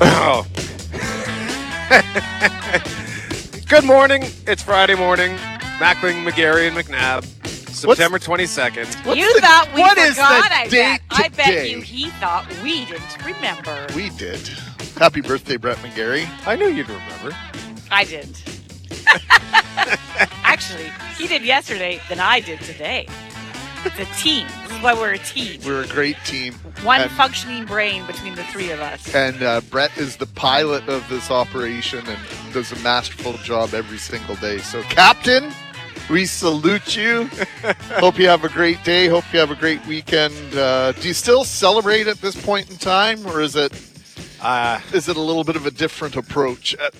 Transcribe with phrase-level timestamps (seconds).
[0.00, 0.46] Oh.
[3.68, 4.24] Good morning.
[4.46, 5.36] It's Friday morning.
[5.78, 7.24] Mackling, McGarry, and McNabb.
[7.46, 9.16] September 22nd.
[9.16, 11.00] You the- thought we what is forgot, the I date bet.
[11.10, 13.86] I bet you he thought we didn't remember.
[13.94, 14.40] We did.
[14.96, 16.26] Happy birthday, Brett McGarry.
[16.46, 17.36] I knew you'd remember.
[17.90, 18.42] I didn't.
[20.42, 23.06] Actually, he did yesterday, then I did today.
[23.86, 24.48] It's a team.
[24.64, 25.60] This is why we're a team.
[25.64, 26.54] We're a great team.
[26.82, 29.14] One and, functioning brain between the three of us.
[29.14, 32.18] And uh, Brett is the pilot of this operation and
[32.52, 34.58] does a masterful job every single day.
[34.58, 35.52] So, Captain,
[36.10, 37.30] we salute you.
[38.00, 39.06] Hope you have a great day.
[39.06, 40.34] Hope you have a great weekend.
[40.56, 43.72] Uh, do you still celebrate at this point in time, or is it
[44.42, 46.74] Uh, is it a little bit of a different approach?
[46.78, 46.90] Uh,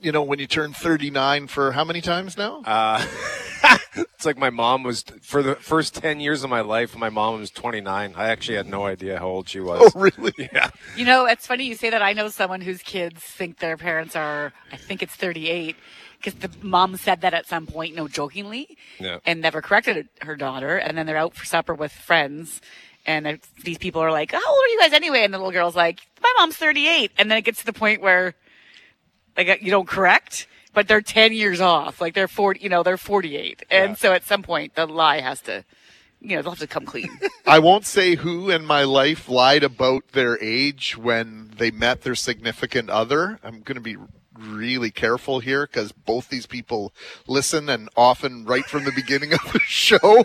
[0.00, 2.62] you know, when you turn 39 for how many times now?
[2.64, 3.04] uh,
[3.96, 7.40] it's like my mom was, for the first 10 years of my life, my mom
[7.40, 8.14] was 29.
[8.16, 9.92] I actually had no idea how old she was.
[9.94, 10.32] oh, really?
[10.52, 10.70] Yeah.
[10.96, 12.02] You know, it's funny you say that.
[12.02, 15.76] I know someone whose kids think their parents are, I think it's 38,
[16.18, 19.18] because the mom said that at some point, no jokingly, Yeah.
[19.26, 20.76] and never corrected her daughter.
[20.76, 22.60] And then they're out for supper with friends.
[23.06, 25.24] And these people are like, how old are you guys anyway?
[25.24, 27.12] And the little girl's like, my mom's 38.
[27.16, 28.34] And then it gets to the point where,
[29.38, 32.00] like, you don't correct, but they're 10 years off.
[32.00, 33.62] Like they're 40, you know, they're 48.
[33.70, 33.94] And Yeah.
[33.96, 35.64] so at some point, the lie has to,
[36.20, 37.08] you know, they'll have to come clean.
[37.46, 42.14] I won't say who in my life lied about their age when they met their
[42.16, 43.38] significant other.
[43.42, 43.96] I'm going to be
[44.38, 46.92] really careful here because both these people
[47.26, 50.24] listen and often right from the beginning of the show.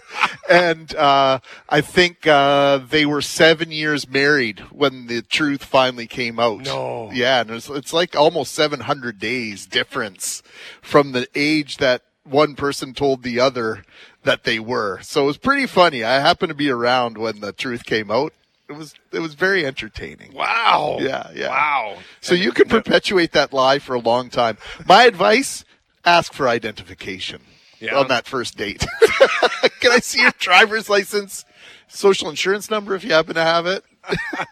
[0.49, 6.39] And uh, I think uh, they were seven years married when the truth finally came
[6.39, 6.65] out.
[6.65, 7.09] No.
[7.11, 10.43] Yeah, and it's, it's like almost 700 days difference
[10.81, 13.83] from the age that one person told the other
[14.23, 15.01] that they were.
[15.01, 16.03] So it was pretty funny.
[16.03, 18.33] I happened to be around when the truth came out.
[18.69, 20.33] It was it was very entertaining.
[20.33, 20.97] Wow.
[21.01, 21.49] Yeah, yeah.
[21.49, 21.97] Wow.
[22.21, 24.57] So you can perpetuate that lie for a long time.
[24.87, 25.65] My advice:
[26.05, 27.41] ask for identification
[27.79, 27.97] Yeah.
[27.97, 28.85] on that first date.
[29.81, 31.43] can I see your driver's license,
[31.87, 33.83] social insurance number if you happen to have it?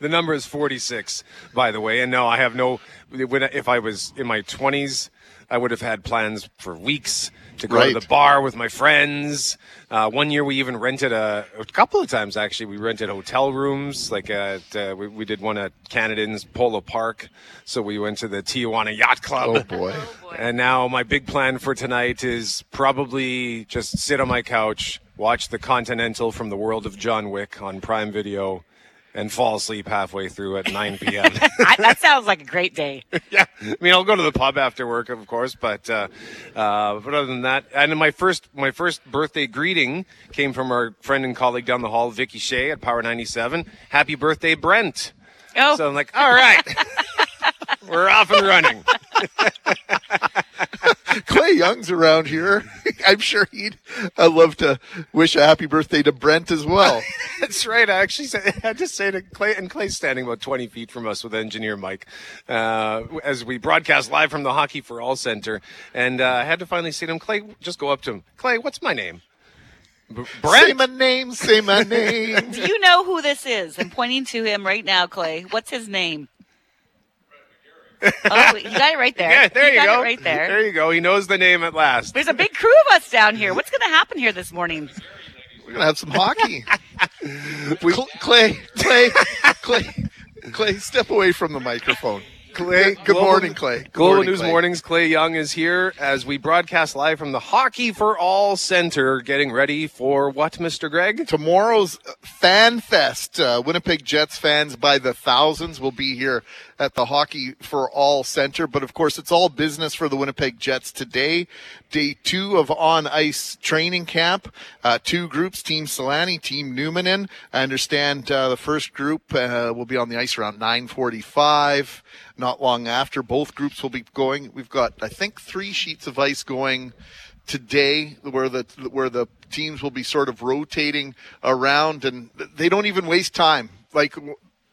[0.00, 1.22] The number is 46,
[1.54, 2.00] by the way.
[2.00, 2.80] And no, I have no.
[3.10, 5.10] When, if I was in my 20s,
[5.48, 7.94] I would have had plans for weeks to go Right.
[7.94, 9.56] to the bar with my friends.
[9.90, 12.66] Uh, one year, we even rented a, a couple of times actually.
[12.66, 14.10] We rented hotel rooms.
[14.10, 17.28] Like at, uh, we, we did one at Canad Inns Polo Park.
[17.64, 19.56] So we went to the Tijuana Yacht Club.
[19.70, 19.94] Oh boy.
[20.36, 25.48] And now my big plan for tonight is probably just sit on my couch, watch
[25.48, 28.64] The Continental from the world of John Wick on Prime Video,
[29.16, 31.32] and fall asleep halfway through at 9 p.m.
[31.78, 33.02] That sounds like a great day.
[33.30, 36.06] yeah, I mean I'll go to the pub after work, of course, but uh,
[36.54, 40.94] uh, but other than that, and my first my first birthday greeting came from our
[41.00, 43.66] friend and colleague down the hall, Vicky Shea at Power 97.
[43.88, 45.12] Happy birthday, Brent!
[45.56, 46.62] Oh, So I'm like, all right,
[47.88, 48.84] we're off and running.
[51.26, 52.64] Clay Young's around here.
[53.06, 53.78] I'm sure he'd
[54.18, 54.78] uh, love to
[55.12, 57.02] wish a happy birthday to Brent as well.
[57.40, 57.88] That's right.
[57.88, 61.06] I actually said, I just say to Clay, and Clay's standing about 20 feet from
[61.06, 62.06] us with engineer Mike,
[62.48, 65.60] uh, as we broadcast live from the Hockey for All Center.
[65.94, 68.24] And uh, I had to finally say to him, Clay, just go up to him.
[68.36, 69.22] Clay, what's my name?
[70.14, 72.50] B- Say my name, say my name.
[72.52, 73.76] do you know who this is?
[73.78, 75.42] I'm pointing to him right now, Clay.
[75.50, 76.28] What's his name?
[78.02, 79.30] Oh, you got it right there.
[79.42, 80.00] yeah, there you, got go.
[80.00, 80.48] It right there.
[80.48, 80.90] There you go.
[80.90, 82.14] He knows the name at last.
[82.14, 83.54] There's a big crew of us down here.
[83.54, 84.90] What's going to happen here this morning?
[85.66, 86.64] We're gonna have some hockey.
[87.80, 89.10] Cl- Clay, Clay,
[89.62, 89.82] Clay,
[90.52, 92.22] Clay, step away from the microphone.
[92.54, 93.78] Clay, good Global- morning, Clay.
[93.80, 94.48] Good Global morning, News Clay.
[94.50, 99.20] Mornings, Clay Young is here as we broadcast live from the Hockey for All Center,
[99.20, 100.88] getting ready for what, Mr.
[100.88, 101.26] Greg?
[101.26, 103.40] Tomorrow's Fan Fest.
[103.40, 106.44] Uh, Winnipeg Jets fans by the thousands will be here
[106.78, 108.66] at the Hockey for All Center.
[108.66, 111.46] But of course, it's all business for the Winnipeg Jets today.
[111.90, 114.52] Day two of on ice training camp.
[114.84, 117.28] Uh, two groups, Team Selanne, Team Numminen.
[117.52, 122.02] I understand uh, the first group uh, will be on the ice around 945.
[122.36, 124.50] Not long after, both groups will be going.
[124.54, 126.92] We've got, I think, three sheets of ice going
[127.46, 131.14] today where the where the teams will be sort of rotating
[131.44, 134.16] around and they don't even waste time like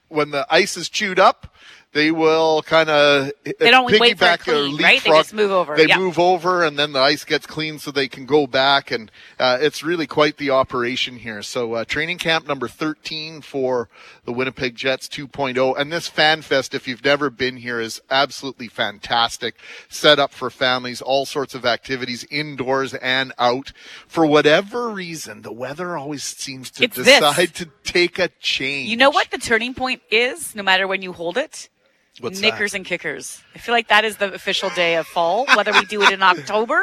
[0.08, 1.54] when the ice is chewed up
[1.94, 5.02] they will kind of They don't wait for or clean, right?
[5.04, 5.76] They just move over.
[5.78, 5.98] They Yeah.
[5.98, 9.58] move over, and then the ice gets clean, so they can go back, and uh,
[9.62, 11.42] it's really quite the operation here.
[11.44, 13.90] So, uh, training camp number thirteen for
[14.26, 18.68] the Winnipeg Jets 2.0, and this Fan Fest, if you've never been here, is absolutely
[18.70, 19.56] fantastic.
[19.90, 23.72] Set up for families, all sorts of activities, indoors and out.
[24.08, 27.06] For whatever reason, the weather always seems to It's this.
[27.20, 28.90] decide to take a change.
[28.90, 31.70] You know what the turning point is, no matter when you hold it?
[32.20, 32.52] What's that?
[32.52, 33.42] Knickers and kickers.
[33.56, 36.22] I feel like that is the official day of fall, whether we do it in
[36.24, 36.82] October,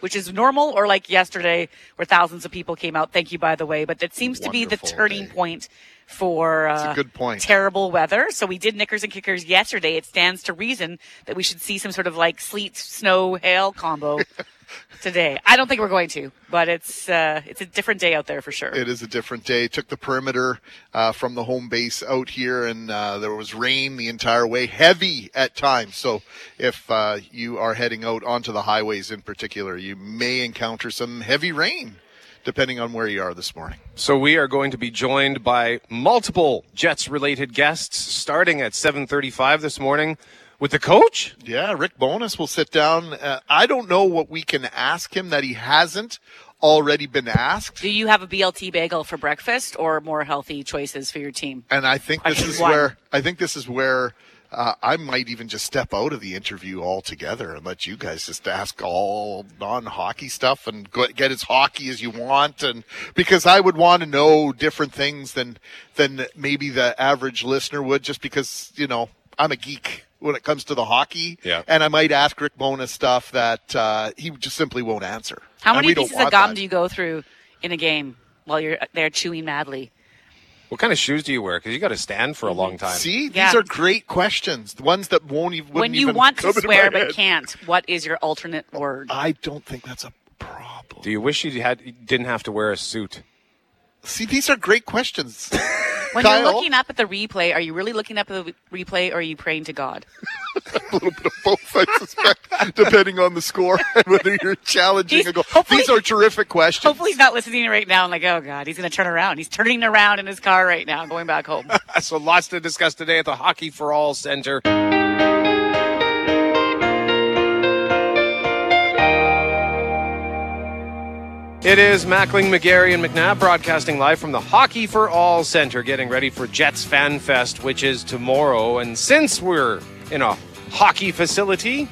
[0.00, 3.12] which is normal, or like yesterday, where thousands of people came out.
[3.12, 3.84] Thank you, by the way.
[3.84, 5.32] But that seems to be the turning day.
[5.32, 5.68] point
[6.06, 7.40] for uh, good point.
[7.40, 8.26] terrible weather.
[8.30, 9.96] So we did knickers and kickers yesterday.
[9.96, 13.72] It stands to reason that we should see some sort of like sleet, snow, hail
[13.72, 14.18] combo
[15.00, 15.38] today.
[15.44, 18.40] I don't think we're going to, but it's uh, it's a different day out there
[18.40, 18.70] for sure.
[18.70, 19.68] It is a different day.
[19.68, 20.60] Took the perimeter
[20.94, 24.66] uh, from the home base out here, and uh, there was rain the entire way,
[24.66, 25.96] heavy at times.
[25.96, 26.22] So,
[26.58, 31.20] if uh, you are heading out onto the highways in particular, you may encounter some
[31.20, 31.96] heavy rain,
[32.44, 33.78] depending on where you are this morning.
[33.94, 39.78] So we are going to be joined by multiple Jets-related guests, starting at 7:35 this
[39.78, 40.16] morning
[40.62, 41.34] with the coach.
[41.44, 43.14] Yeah, Rick Bowness will sit down.
[43.14, 46.20] Uh, I don't know what we can ask him that he hasn't
[46.62, 47.82] already been asked.
[47.82, 51.64] Do you have a BLT bagel for breakfast or more healthy choices for your team?
[51.68, 52.70] And I think this Question is one.
[52.70, 54.14] where I think this is where
[54.52, 58.26] uh, I might even just step out of the interview altogether and let you guys
[58.26, 62.62] just ask all non-hockey stuff and go, get as hockey as you want.
[62.62, 62.84] And
[63.16, 65.58] because I would want to know different things than
[65.96, 70.42] than maybe the average listener would, just because you know I'm a geek when it
[70.42, 71.38] comes to the hockey.
[71.42, 71.62] Yeah.
[71.66, 75.42] And I might ask Rick Bowness stuff that uh, he just simply won't answer.
[75.60, 76.56] How many pieces of gum that.
[76.56, 77.24] do you go through
[77.62, 79.90] in a game while you're there chewing madly?
[80.68, 81.58] What kind of shoes do you wear?
[81.58, 82.96] Because you got to stand for a long time.
[82.96, 84.72] See, these are great questions.
[84.72, 87.12] The ones that won't even When you even want to come swear but head.
[87.12, 89.08] can't, what is your alternate word?
[89.10, 91.02] I don't think that's a problem.
[91.02, 93.22] Do you wish you had you didn't have to wear a suit?
[94.02, 95.50] See, these are great questions.
[96.12, 96.42] When Kyle?
[96.42, 99.16] you're looking up at the replay, are you really looking up at the replay or
[99.16, 100.04] are you praying to God?
[100.74, 105.26] a little bit of both, I suspect, depending on the score and whether you're challenging
[105.26, 105.44] a goal.
[105.70, 106.84] These are terrific questions.
[106.84, 109.38] Hopefully he's not listening right now and like, oh God, he's going to turn around.
[109.38, 111.70] He's turning around in his car right now, going back home.
[112.00, 114.60] So lots to discuss today at the Hockey for All Center.
[121.64, 126.08] It is Mackling, McGarry, and McNabb broadcasting live from the Hockey for All Center, getting
[126.08, 128.78] ready for Jets Fan Fest, which is tomorrow.
[128.78, 129.80] And since we're
[130.10, 130.36] in a
[130.72, 131.88] hockey facility,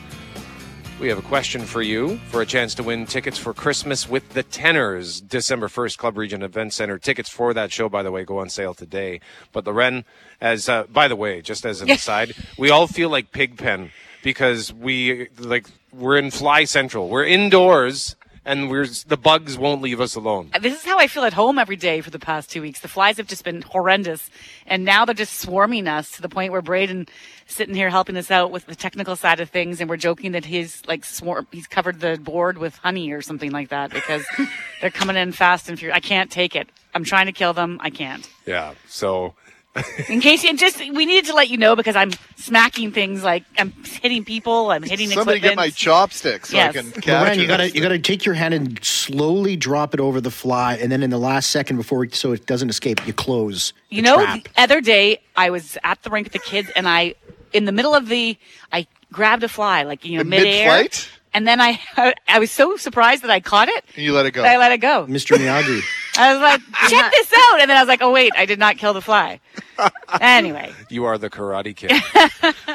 [0.99, 4.29] we have a question for you for a chance to win tickets for Christmas with
[4.31, 6.99] the Tenors, December 1st, Club Regent Event Center.
[6.99, 9.21] Tickets for that show, by the way, go on sale today.
[9.53, 10.05] But Loren,
[10.41, 13.93] as uh, by the way, just as an aside, we all feel like Pigpen
[14.25, 17.09] because we like we're in Fly Central.
[17.09, 18.17] We're indoors
[18.51, 20.51] and we're the bugs won't leave us alone.
[20.53, 22.81] Uh, this is how I feel at home every day for the past two weeks.
[22.81, 24.29] The flies have just been horrendous.
[24.67, 27.07] And now they're just swarming us to the point where Braden
[27.47, 29.81] sitting here helping us out with the technical side of things.
[29.81, 33.53] And we're joking that he's like swarm, he's covered the board with honey or something
[33.53, 34.25] like that because
[34.81, 35.97] they're coming in fast and furious.
[35.97, 36.69] I can't take it.
[36.93, 37.79] I'm trying to kill them.
[37.81, 38.29] I can't.
[38.47, 38.75] Yeah.
[38.89, 39.35] So
[40.09, 43.45] In case you just, we needed to let you know because I'm smacking things like
[43.57, 43.71] I'm
[44.03, 44.71] hitting people.
[44.73, 46.77] I'm hitting Somebody get my chopsticks so Yes.
[46.77, 47.49] I can catch Loren, you it.
[47.49, 51.03] gotta you gotta take your hand and slowly drop it over the fly, and then
[51.05, 53.73] in the last second before so it doesn't escape, you close.
[53.91, 54.43] You the know, trap.
[54.43, 57.15] the other day I was at the rink with the kids, and I,
[57.53, 58.37] in the middle of the,
[58.73, 61.09] I grabbed a fly, like you know, In midair, mid-flight?
[61.33, 61.81] and then I,
[62.29, 64.43] I was so surprised that I caught it, And you let it go.
[64.43, 65.07] I let it go.
[65.07, 65.37] Mr.
[65.37, 65.81] Miyagi.
[66.21, 68.59] I was like, check this out, and then I was like, oh wait, I did
[68.59, 69.41] not kill the fly.
[70.21, 71.93] anyway, You are the Karate Kid.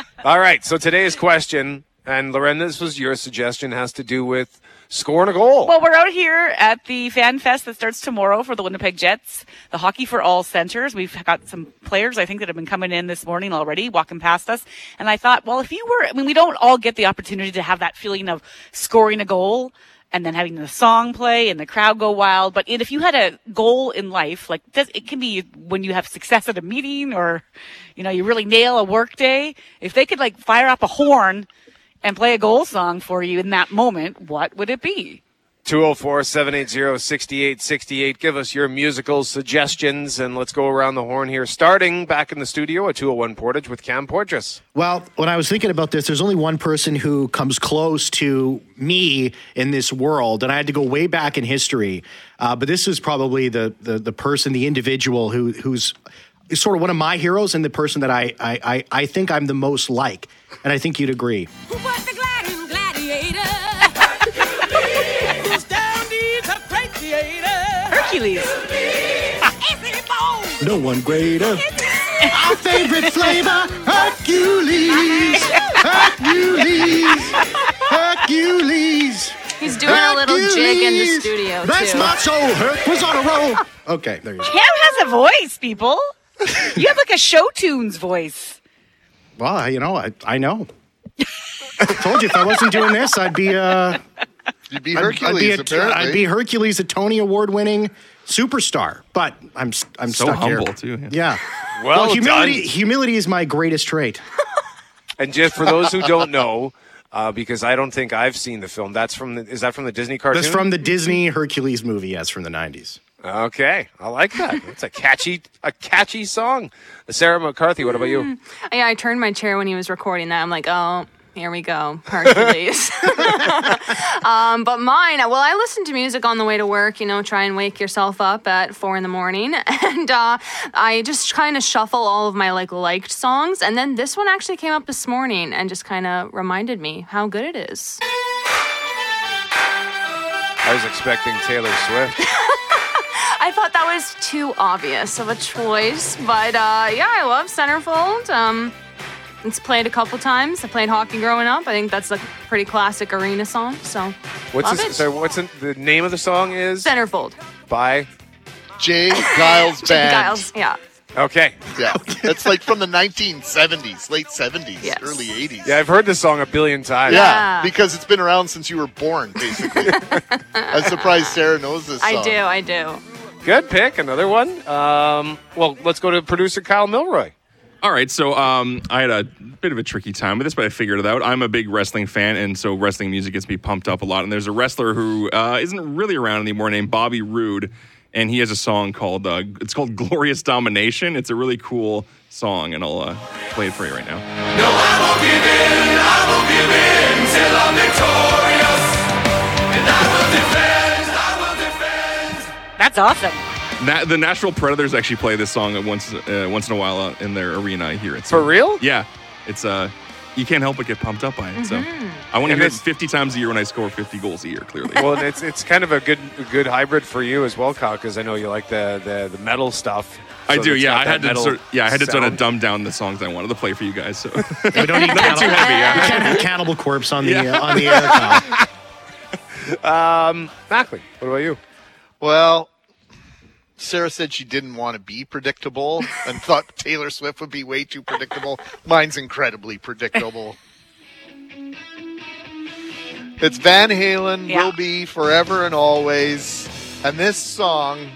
[0.25, 0.66] All right.
[0.66, 5.34] So today's question, and Loren, this was your suggestion, has to do with scoring a
[5.34, 5.68] goal.
[5.68, 9.46] well, we're out here at the Fan Fest that starts tomorrow for the Winnipeg Jets,
[9.72, 10.94] the Hockey for All centers.
[10.94, 14.20] We've got some players I think that have been coming in this morning already, walking
[14.20, 14.64] past us,
[15.00, 17.52] and I thought, well, if you were, I mean, we don't all get the opportunity
[17.54, 19.72] to have that feeling of scoring a goal.
[20.16, 22.54] And then having the song play and the crowd go wild.
[22.54, 25.94] But if you had a goal in life, like does, it can be when you
[25.94, 27.44] have success at a meeting or,
[27.98, 29.56] you know, you really nail a work day.
[29.82, 31.48] If they could like fire up a horn
[32.02, 35.22] and play a goal song for you in that moment, what would it be?
[35.66, 38.20] 204 780 6868.
[38.20, 41.48] Give us your musical suggestions and let's go around the horn here.
[41.48, 44.62] Starting back in the studio at 201 Portage with Cam Portress.
[44.76, 48.62] Well, when I was thinking about this, there's only one person who comes close to
[48.78, 52.04] me in this world, and I had to go way back in history.
[52.38, 55.96] Uh, but this is probably the, the the person, the individual who who's
[56.54, 59.32] sort of one of my heroes and the person that I I, I, I think
[59.32, 60.28] I'm the most like,
[60.64, 61.48] and I think you'd agree.
[68.16, 68.46] Hercules.
[70.64, 71.52] No one greater.
[71.52, 75.44] Our favorite flavor, Hercules.
[75.84, 77.22] Hercules.
[77.90, 79.30] Hercules.
[79.60, 81.20] He's doing a little jig in the Hercules.
[81.22, 81.98] studio That's too.
[82.00, 82.54] my soul.
[82.56, 83.58] Herc was on a roll.
[83.98, 84.46] Okay, there you go.
[84.46, 86.00] Cam has a voice, people.
[86.78, 88.62] You have like a show tunes voice.
[89.38, 90.68] Well, you know, I, I know.
[91.82, 93.98] I told you if I wasn't doing this, I'd be uh,
[94.72, 95.94] You'd be I'd- Hercules, I'd be, a, apparently.
[96.08, 97.90] I'd be Hercules, a Tony Award winning
[98.26, 99.02] superstar.
[99.14, 100.58] But I'm s- I'm So stuck here.
[100.58, 101.10] humble, too, yeah.
[101.12, 101.38] Yeah.
[101.84, 102.70] Well humility done.
[102.70, 104.22] humility is my greatest trait.
[105.18, 106.74] And just for those who don't know,
[107.14, 108.92] uh, because I don't think I've seen the film.
[108.92, 110.42] That's from the, is that from the Disney cartoon?
[110.42, 112.10] That's from the Disney Hercules movie.
[112.10, 113.00] Yes, from the '90s.
[113.24, 114.56] Okay, I like that.
[114.68, 116.70] It's a catchy, a catchy song.
[117.10, 118.38] Sarah McCarthy, what about you?
[118.74, 120.42] Yeah, I turned my chair when he was recording that.
[120.42, 122.89] I'm like, oh, here we go, Hercules.
[124.24, 127.01] um, but mine, well, I listen to music on the way to work.
[127.01, 130.38] You know, try and wake yourself up at four in the morning, and uh,
[130.74, 133.62] I just kind of shuffle all of my like liked songs.
[133.62, 137.01] And then this one actually came up this morning and just kind of reminded me
[137.01, 138.00] how good it is.
[140.68, 142.15] I was expecting Taylor Swift.
[143.42, 148.30] I thought that was too obvious of a choice, but uh, yeah, I love Centerfold.
[148.30, 148.72] Um,
[149.46, 150.64] it's played a couple times.
[150.64, 151.68] I played hockey growing up.
[151.68, 153.75] I think that's a pretty classic arena song.
[153.78, 154.12] So
[154.52, 154.94] What's love the, it.
[154.94, 156.52] so what's the, the name of the song?
[156.54, 157.34] Is Centerfold.
[157.70, 158.08] by
[158.80, 159.10] J.
[159.10, 160.38] Geils Jim Band.
[160.38, 160.56] Geils.
[160.56, 160.75] Yeah.
[161.18, 161.54] okay.
[161.80, 164.98] Yeah, it's like from the 1970s, late 70s, Yes.
[165.02, 165.66] early 80s.
[165.68, 167.14] Yeah, I've heard this song a billion times.
[167.16, 167.22] Yeah,
[167.58, 167.62] Yeah.
[167.64, 169.86] because it's been around since you were born, basically.
[170.56, 172.16] I'm surprised Sarah knows this song.
[172.18, 172.32] I do.
[172.38, 172.98] I do.
[173.46, 173.98] Good pick.
[173.98, 174.50] Another one.
[174.68, 177.32] Um, well, let's go to producer Kyle Milroy.
[177.86, 180.65] All right, so um, I had a bit of a tricky time with this, but
[180.65, 181.22] I figured it out.
[181.22, 184.24] I'm a big wrestling fan, and so wrestling music gets me pumped up a lot.
[184.24, 187.72] And there's a wrestler who uh, not really around anymore named Bobby Roode,
[188.12, 192.08] and he has a song called uh, it's called "Glorious Domination." It's a really cool
[192.32, 193.15] song, and I'll uh,
[193.51, 194.18] play it for you right now.
[194.18, 198.86] No, I won't give in, I won't give in till I'm victorious.
[199.77, 202.80] And I will defend, I will defend.
[202.80, 203.55] That's awesome.
[203.84, 207.15] Na- the Nashville Predators actually play this song once uh, once in a while uh,
[207.20, 207.86] in their arena.
[207.88, 208.77] I hear it For real?
[208.82, 209.05] Yeah,
[209.48, 209.89] it's uh,
[210.36, 211.65] you can't help but get pumped up by it.
[211.65, 212.08] So Mm-hmm.
[212.36, 214.17] I want to And hear it it's- 50 times a year when I score 50
[214.20, 214.60] goals a year.
[214.62, 214.91] Clearly.
[214.96, 217.94] Well, it's it's kind of a good a good hybrid for you as well, Kyle,
[217.94, 220.17] because I know you like the the, the metal stuff.
[220.48, 220.91] I So do, it's yeah.
[220.91, 222.38] got I that had to, metal sort yeah, I had to sort of sound.
[222.39, 224.17] dumb down the songs I wanted to play for you guys.
[224.17, 226.00] So We don't need not too cannibal, heavy.
[226.01, 227.58] we can't have Cannibal Corpse on the Yeah.
[227.60, 228.01] uh, on the air.
[229.84, 230.50] Kyle.
[230.70, 231.58] Mackley, what about you?
[232.22, 232.70] Well,
[233.77, 237.84] Sarah said she didn't want to be predictable and thought Taylor Swift would be way
[237.84, 238.58] too predictable.
[238.86, 240.55] Mine's incredibly predictable.
[243.41, 244.63] It's Van Halen, Yeah.
[244.63, 246.70] will be forever and always.
[247.03, 248.10] And this song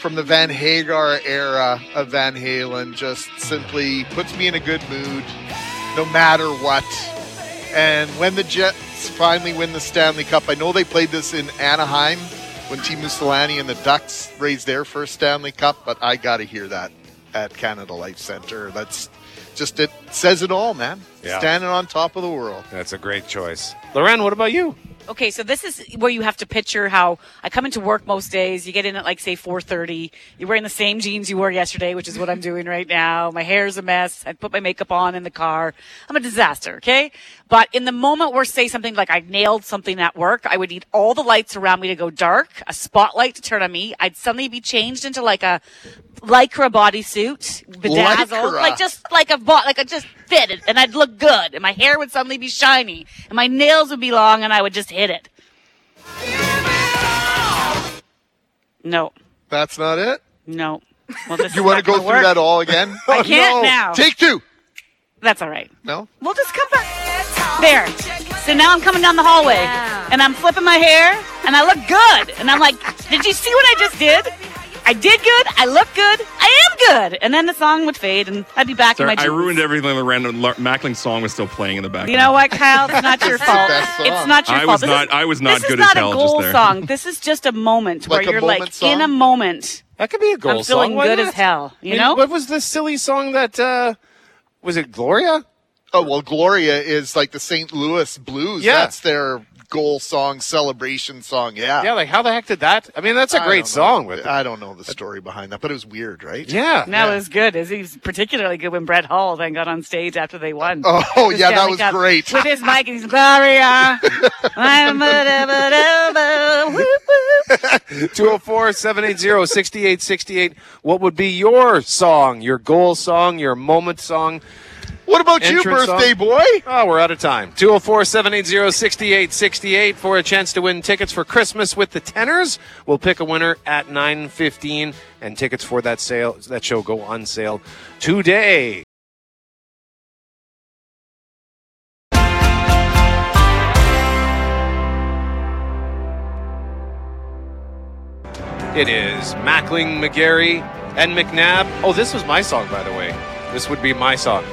[0.00, 4.82] from the Van Hagar era of Van Halen just simply puts me in a good
[4.88, 5.24] mood
[5.96, 6.84] no matter what.
[7.74, 11.50] And when the Jets finally win the Stanley Cup, I know they played this in
[11.60, 12.18] Anaheim
[12.70, 16.44] when Teemu Selanne and the Ducks raised their first Stanley Cup, but I got to
[16.44, 16.92] hear that
[17.34, 18.70] at Canada Life Center.
[18.70, 19.10] That's
[19.56, 21.00] just it says it all, man.
[21.24, 21.40] Yeah.
[21.40, 22.62] Standing on top of the world.
[22.70, 23.74] That's a great choice.
[23.92, 24.76] Loren, what about you?
[25.08, 28.30] Okay, so this is where you have to picture how I come into work most
[28.30, 28.64] days.
[28.64, 30.12] You get in at like say 4:30.
[30.38, 33.32] You're wearing the same jeans you wore yesterday, which is what I'm doing right now.
[33.32, 34.22] My hair's a mess.
[34.24, 35.74] I put my makeup on in the car.
[36.08, 37.10] I'm a disaster, okay?
[37.50, 40.70] But in the moment where say something like I nailed something at work, I would
[40.70, 43.92] need all the lights around me to go dark, a spotlight to turn on me.
[43.98, 45.60] I'd suddenly be changed into like a
[46.20, 48.60] lycra bodysuit, bedazzled, Lycra.
[48.60, 51.72] like just like a bot, like a just fitted, and I'd look good, and my
[51.72, 54.90] hair would suddenly be shiny, and my nails would be long, and I would just
[54.90, 55.28] hit it.
[58.84, 59.12] No,
[59.48, 60.22] That's not it.
[60.46, 60.80] no.
[61.28, 62.22] Well, this You want to go through work.
[62.22, 62.96] that all again?
[63.08, 63.92] I oh, can't now.
[63.92, 64.40] Take two.
[65.20, 65.70] That's all right.
[65.82, 66.06] No.
[66.20, 67.19] We'll just come back.
[67.60, 67.86] There.
[68.46, 70.08] So now I'm coming down the hallway, Yeah.
[70.10, 71.12] and I'm flipping my hair,
[71.46, 72.74] and I look good, and I'm like,
[73.10, 74.26] "Did you see what I just did?
[74.86, 75.46] I did good.
[75.58, 76.20] I look good.
[76.40, 76.78] I am
[77.10, 79.26] good." And then the song would fade, and I'd be back Sorry, in my I
[79.26, 79.94] ruined everything.
[79.94, 82.10] The random Lar- Macklin song was still playing in the background.
[82.12, 82.88] You know what, Kyle?
[82.88, 83.70] It's not your fault.
[84.00, 84.62] It's not your fault.
[84.62, 84.66] I fault.
[84.66, 86.80] was This not- is- I was not this good is not a goal song.
[86.86, 88.90] This is just a moment Like where a you're moment like song?
[88.90, 89.82] in a moment.
[89.98, 91.02] That could be a goal I'm feeling song.
[91.06, 91.28] Good not?
[91.28, 91.74] as hell.
[91.82, 92.14] You I mean, know?
[92.14, 93.94] what was this silly song that uh,
[94.62, 94.90] was it?
[94.92, 95.44] Gloria?
[95.92, 97.72] Oh well, Gloria is like the St.
[97.72, 98.64] Louis Blues.
[98.64, 98.74] Yeah.
[98.74, 101.54] That's their goal song, celebration song.
[101.54, 101.82] Yeah.
[101.84, 102.90] Yeah, like how the heck did that?
[102.96, 103.82] I mean, that's a I great don't know.
[103.82, 104.06] song.
[104.08, 106.48] But I don't know the story behind that, but it was weird, right?
[106.48, 107.54] yeah, No, it was good.
[107.54, 110.82] It was particularly good when Brett Hull then got on stage after they won.
[110.84, 111.92] Oh The yeah, that was Cup.
[111.92, 112.32] great.
[112.32, 114.00] With his mic and his Gloria.
[114.56, 117.02] I'm a- whoop,
[117.50, 118.12] whoop.
[118.14, 120.54] 204 780 6868.
[120.82, 124.40] What would be your song, your goal song, your moment song?
[125.10, 126.18] What about you, birthday song?
[126.18, 126.44] boy?
[126.68, 127.52] Oh, we're out of time.
[127.56, 132.60] 204 780 6868 for a chance to win tickets for Christmas with the Tenors.
[132.86, 137.26] We'll pick a winner at 915, and tickets for that sale that show go on
[137.26, 137.60] sale
[137.98, 138.84] today.
[148.76, 150.60] It is Mackling, McGarry,
[150.96, 151.68] and McNabb.
[151.82, 153.12] Oh, this was my song, by the way.
[153.52, 154.44] This would be my song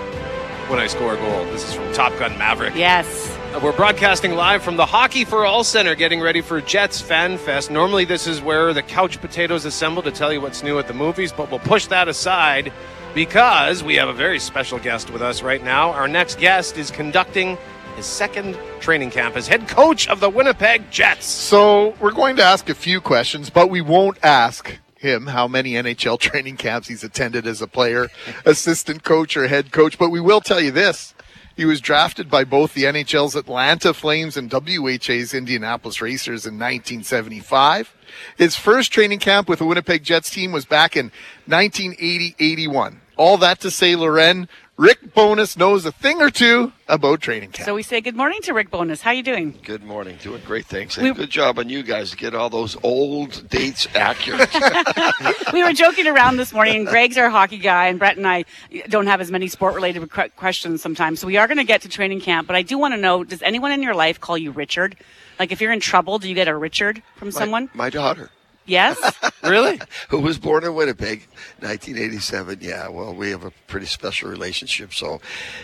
[0.69, 1.45] when I score a goal.
[1.45, 2.75] This is from Top Gun Maverick.
[2.75, 3.35] Yes.
[3.53, 7.37] Uh, We're broadcasting live from the Hockey for All Center, getting ready for Jets Fan
[7.37, 7.71] Fest.
[7.71, 10.93] Normally, this is where the couch potatoes assemble to tell you what's new at the
[10.93, 12.71] movies, but we'll push that aside
[13.15, 15.91] because we have a very special guest with us right now.
[15.91, 17.57] Our next guest is conducting
[17.95, 21.25] his second training camp as head coach of the Winnipeg Jets.
[21.25, 25.71] So we're going to ask a few questions, but we won't ask him how many
[25.73, 28.07] NHL training camps he's attended as a player,
[28.45, 29.97] assistant coach, or head coach.
[29.97, 31.13] But we will tell you this.
[31.57, 37.95] He was drafted by both the NHL's Atlanta Flames and WHA's Indianapolis Racers in 1975.
[38.37, 41.11] His first training camp with the Winnipeg Jets team was back in
[41.49, 42.97] 1980-81.
[43.17, 47.65] All that to say, Loren, Rick Bowness knows a thing or two about training camp.
[47.65, 49.01] So we say good morning to Rick Bowness.
[49.01, 49.57] How you doing?
[49.63, 50.19] Good morning.
[50.21, 50.97] Doing great, thanks.
[50.97, 54.53] We- good job on you guys to get all those old dates accurate.
[55.53, 56.85] we were joking around this morning.
[56.85, 58.45] Greg's our hockey guy, and Brett and I
[58.87, 61.19] don't have as many sport-related questions sometimes.
[61.19, 63.23] So we are going to get to training camp, but I do want to know:
[63.23, 64.95] Does anyone in your life call you Richard?
[65.39, 67.71] Like, if you're in trouble, do you get a Richard from someone?
[67.73, 68.29] My daughter,
[68.67, 68.97] Yes.
[69.43, 69.79] Really?
[70.09, 71.25] who was born in Winnipeg,
[71.59, 72.57] 1987.
[72.59, 74.93] Yeah, well, we have a pretty special relationship.
[74.93, 75.21] So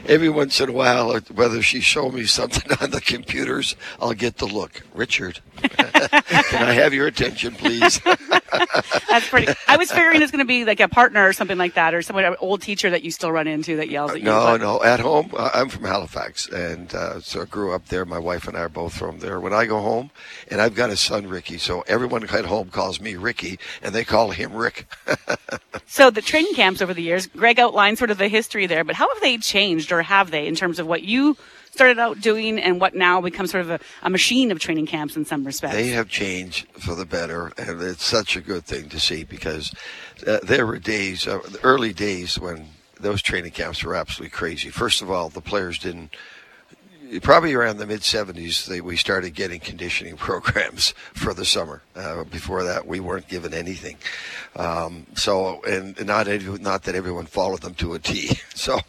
[0.07, 4.13] every once in a while, uh, whether she show me something on the computers, I'll
[4.13, 4.83] get the look.
[4.93, 7.99] Richard, can I have your attention, please?
[9.09, 9.51] That's pretty.
[9.67, 12.01] I was figuring it's going to be like a partner or something like that, or
[12.01, 14.25] someone, an old teacher that you still run into that yells at you.
[14.25, 14.83] No, but- no.
[14.83, 18.05] At home, uh, I'm from Halifax, and uh, so I grew up there.
[18.05, 19.39] My wife and I are both from there.
[19.41, 20.11] When I go home,
[20.49, 24.03] and I've got a son, Ricky, so everyone at home calls me Ricky, and they
[24.03, 24.87] call him Rick.
[25.85, 28.95] So the training camps over the years, Greg outlined sort of the history there, but
[28.95, 31.37] how have they changed, or have they, in terms of what you
[31.69, 35.15] started out doing and what now becomes sort of a, a machine of training camps
[35.15, 35.75] in some respects?
[35.75, 39.71] They have changed for the better, and it's such a good thing to see because
[40.25, 44.69] uh, there were days, uh, the early days, when those training camps were absolutely crazy.
[44.69, 46.15] First of all, the players didn't.
[47.21, 51.81] Probably around the mid 70s, they, we started getting conditioning programs for the summer.
[51.95, 53.97] Uh, before that, we weren't given anything.
[54.55, 56.27] Um, so, and not
[56.61, 58.39] not that everyone followed them to a T.
[58.55, 58.79] So,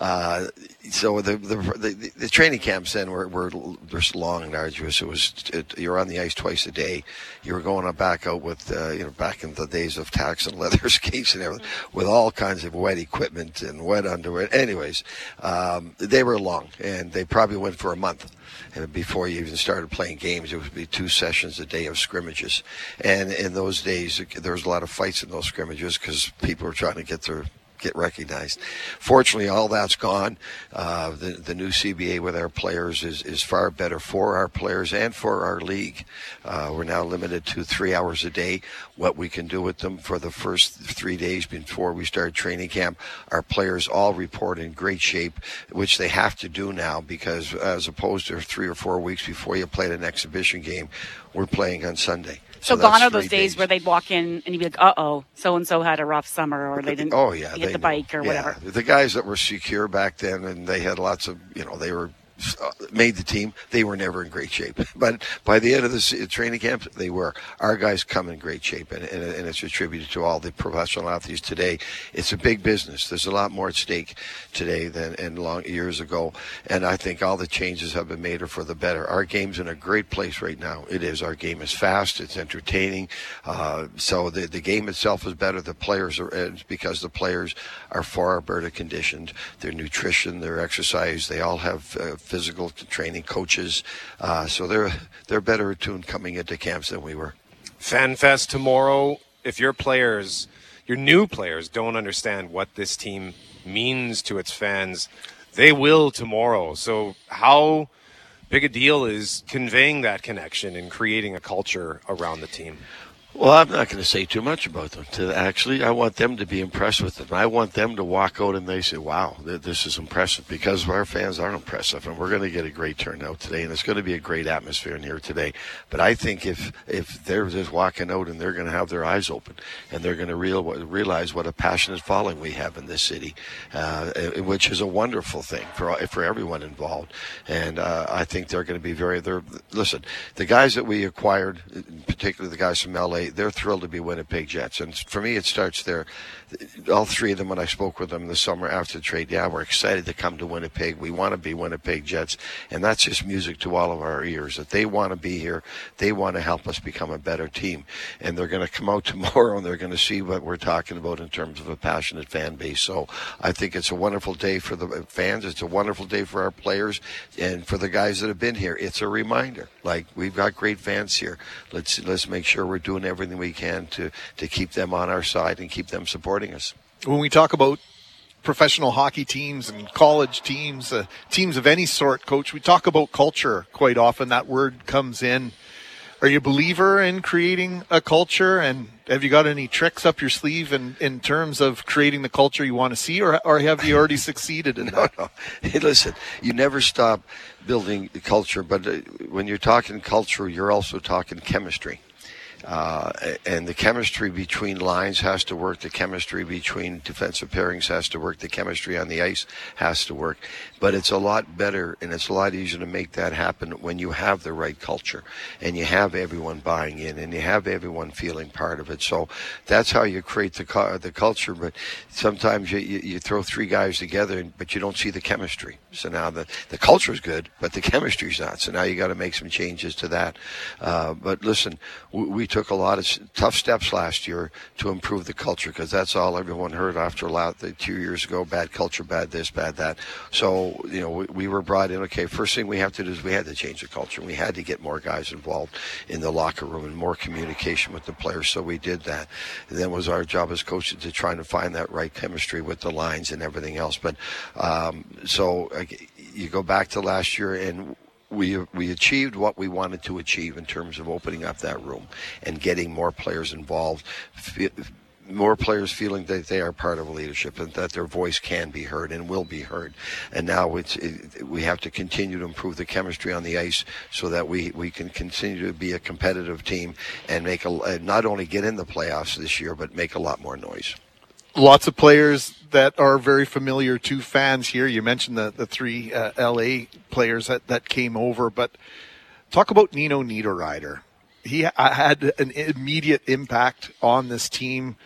[0.00, 0.46] uh,
[0.90, 3.50] so the, the the the training camps then were were
[3.88, 5.00] just long and arduous.
[5.00, 7.04] It was it, you're on the ice twice a day.
[7.42, 10.46] You were going back out with uh, you know back in the days of tax
[10.46, 14.52] and leather skates and everything with all kinds of wet equipment and wet underwear.
[14.54, 15.04] Anyways,
[15.40, 18.30] um, they were long and they probably went for a month.
[18.74, 21.98] And before you even started playing games, it would be two sessions a day of
[21.98, 22.62] scrimmages.
[23.00, 26.66] And in those days, there was a lot of fights in those scrimmages because people
[26.66, 27.44] were trying to get their
[27.78, 28.60] get recognized.
[28.98, 30.36] Fortunately, all that's gone.
[30.72, 34.92] Uh, the the new CBA with our players is, is far better for our players
[34.92, 36.04] and for our league.
[36.44, 38.60] Uh, we're now limited to three hours a day.
[38.96, 42.68] What we can do with them for the first three days before we start training
[42.68, 42.98] camp,
[43.30, 45.38] our players all report in great shape,
[45.70, 49.56] which they have to do now because as opposed to three or four weeks before
[49.56, 50.88] you played an exhibition game,
[51.32, 52.40] we're playing on Sunday.
[52.60, 54.76] So that's gone are those three days, where they'd walk in and you'd be like,
[54.78, 57.66] "Uh oh, so and so had a rough summer, or they didn't Oh yeah, get
[57.66, 57.82] they the know.
[57.82, 58.28] bike or Yeah.
[58.28, 61.76] whatever." The guys that were secure back then, and they had lots of, you know,
[61.76, 62.10] they were
[62.92, 63.52] made the team.
[63.70, 67.10] They were never in great shape, but by the end of the training camp, they
[67.10, 67.34] were.
[67.60, 71.08] Our guys come in great shape, and, and, and it's attributed to all the professional
[71.08, 71.78] athletes today.
[72.12, 73.08] It's a big business.
[73.08, 74.16] There's a lot more at stake
[74.52, 76.32] today than in long years ago,
[76.66, 79.06] and I think all the changes have been made are for the better.
[79.06, 80.84] Our game's in a great place right now.
[80.90, 81.22] It is.
[81.22, 82.20] Our game is fast.
[82.20, 83.08] It's entertaining.
[83.44, 85.60] Uh, so the the game itself is better.
[85.60, 87.54] The players are because the players
[87.90, 89.32] are far better conditioned.
[89.60, 93.82] Their nutrition, their exercise, they all have uh, physical training coaches.
[94.20, 94.92] Uh, so they're
[95.28, 97.34] they're better attuned coming into camps than we were.
[97.80, 99.18] FanFest tomorrow.
[99.44, 100.46] If your players,
[100.86, 105.08] your new players, don't understand what this team means to its fans,
[105.54, 106.74] they will tomorrow.
[106.74, 107.88] So, how
[108.50, 112.78] big a deal is conveying that connection and creating a culture around the team?
[113.38, 115.06] Well, I'm not going to say too much about them.
[115.12, 117.32] To actually, I want them to be impressed with it.
[117.32, 120.88] I want them to walk out and they say, "Wow, th- this is impressive," because
[120.88, 123.84] our fans are impressive, and we're going to get a great turnout today, and it's
[123.84, 125.52] going to be a great atmosphere in here today.
[125.88, 129.04] But I think if if they're just walking out and they're going to have their
[129.04, 129.54] eyes open
[129.92, 133.36] and they're going to real, realize what a passionate following we have in this city,
[133.72, 137.12] uh, eh, which is a wonderful thing for for everyone involved,
[137.46, 139.20] and uh, I think they're going to be very.
[139.20, 141.62] They're listen, the guys that we acquired,
[142.08, 144.78] particularly the guys from LA they they're thrilled to be Winnipeg Jets.
[144.78, 146.04] And for me, it starts there.
[146.92, 149.46] All three of them, when I spoke with them this summer after the trade, yeah,
[149.46, 150.96] we're excited to come to Winnipeg.
[150.98, 152.36] We want to be Winnipeg Jets,
[152.70, 154.56] and that's just music to all of our ears.
[154.56, 155.62] That they want to be here,
[155.96, 157.84] they want to help us become a better team,
[158.20, 160.96] and they're going to come out tomorrow and they're going to see what we're talking
[160.98, 162.80] about in terms of a passionate fan base.
[162.80, 163.08] So
[163.40, 165.44] I think it's a wonderful day for the fans.
[165.44, 167.00] It's a wonderful day for our players
[167.38, 168.76] and for the guys that have been here.
[168.76, 169.68] It's a reminder.
[169.88, 171.38] Like we've got great fans here.
[171.72, 175.22] Let's let's make sure we're doing everything we can to to keep them on our
[175.22, 176.74] side and keep them supporting us.
[177.06, 177.78] when we talk about
[178.42, 183.12] professional hockey teams and college teams, uh, teams of any sort, coach, we talk about
[183.12, 184.28] culture quite often.
[184.28, 185.52] That word comes in.
[186.20, 188.58] Are you a believer in creating a culture?
[188.58, 192.28] And have you got any tricks up your sleeve in, in terms of creating the
[192.28, 195.16] culture you want to see, or, or have you already succeeded in that?
[195.18, 195.30] No,
[195.62, 197.22] hey, listen, you never stop
[197.66, 202.00] building the culture, but uh, when you're talking culture, you're also talking chemistry.
[202.64, 203.12] Uh,
[203.46, 205.80] and the chemistry between lines has to work.
[205.80, 208.38] The chemistry between defensive pairings has to work.
[208.38, 210.38] The chemistry on the ice has to work.
[210.80, 213.98] But it's a lot better and it's a lot easier to make that happen when
[213.98, 215.24] you have the right culture
[215.60, 219.02] and you have everyone buying in and you have everyone feeling part of it.
[219.02, 219.28] So
[219.66, 221.54] that's how you create the the culture.
[221.54, 221.74] But
[222.10, 225.78] sometimes you, you, you throw three guys together, but you don't see the chemistry.
[225.92, 228.60] So now the the culture is good, but the chemistry's not.
[228.60, 230.36] So now you got to make some changes to that.
[230.80, 231.78] Uh, but listen,
[232.12, 235.90] we, we took a lot of tough steps last year to improve the culture because
[235.90, 238.44] that's all everyone heard after la- the two years ago.
[238.44, 239.98] Bad culture, bad this, bad that.
[240.30, 242.02] So you know we, we were brought in.
[242.02, 244.22] Okay, first thing we have to do is we had to change the culture.
[244.22, 245.74] We had to get more guys involved
[246.08, 248.48] in the locker room and more communication with the players.
[248.48, 249.28] So we did that.
[249.68, 252.80] And then was our job as coaches to try to find that right chemistry with
[252.80, 253.98] the lines and everything else.
[253.98, 254.16] But
[254.56, 255.70] um, so
[256.34, 257.96] you go back to last year and
[258.30, 262.08] we we achieved what we wanted to achieve in terms of opening up that room
[262.42, 264.04] and getting more players involved.
[265.30, 268.84] More players feeling that they are part of leadership and that their voice can be
[268.84, 269.92] heard and will be heard.
[270.32, 273.84] And now it's it, we have to continue to improve the chemistry on the ice
[274.10, 276.94] so that we, we can continue to be a competitive team
[277.28, 280.40] and make a not only get in the playoffs this year but make a lot
[280.40, 280.94] more noise.
[281.56, 284.86] Lots of players that are very familiar to fans here.
[284.86, 288.76] You mentioned the, the three uh, LA players that, that came over, but
[289.50, 291.00] talk about Nino Niederreiter.
[291.42, 294.96] He ha- had an immediate impact on this team.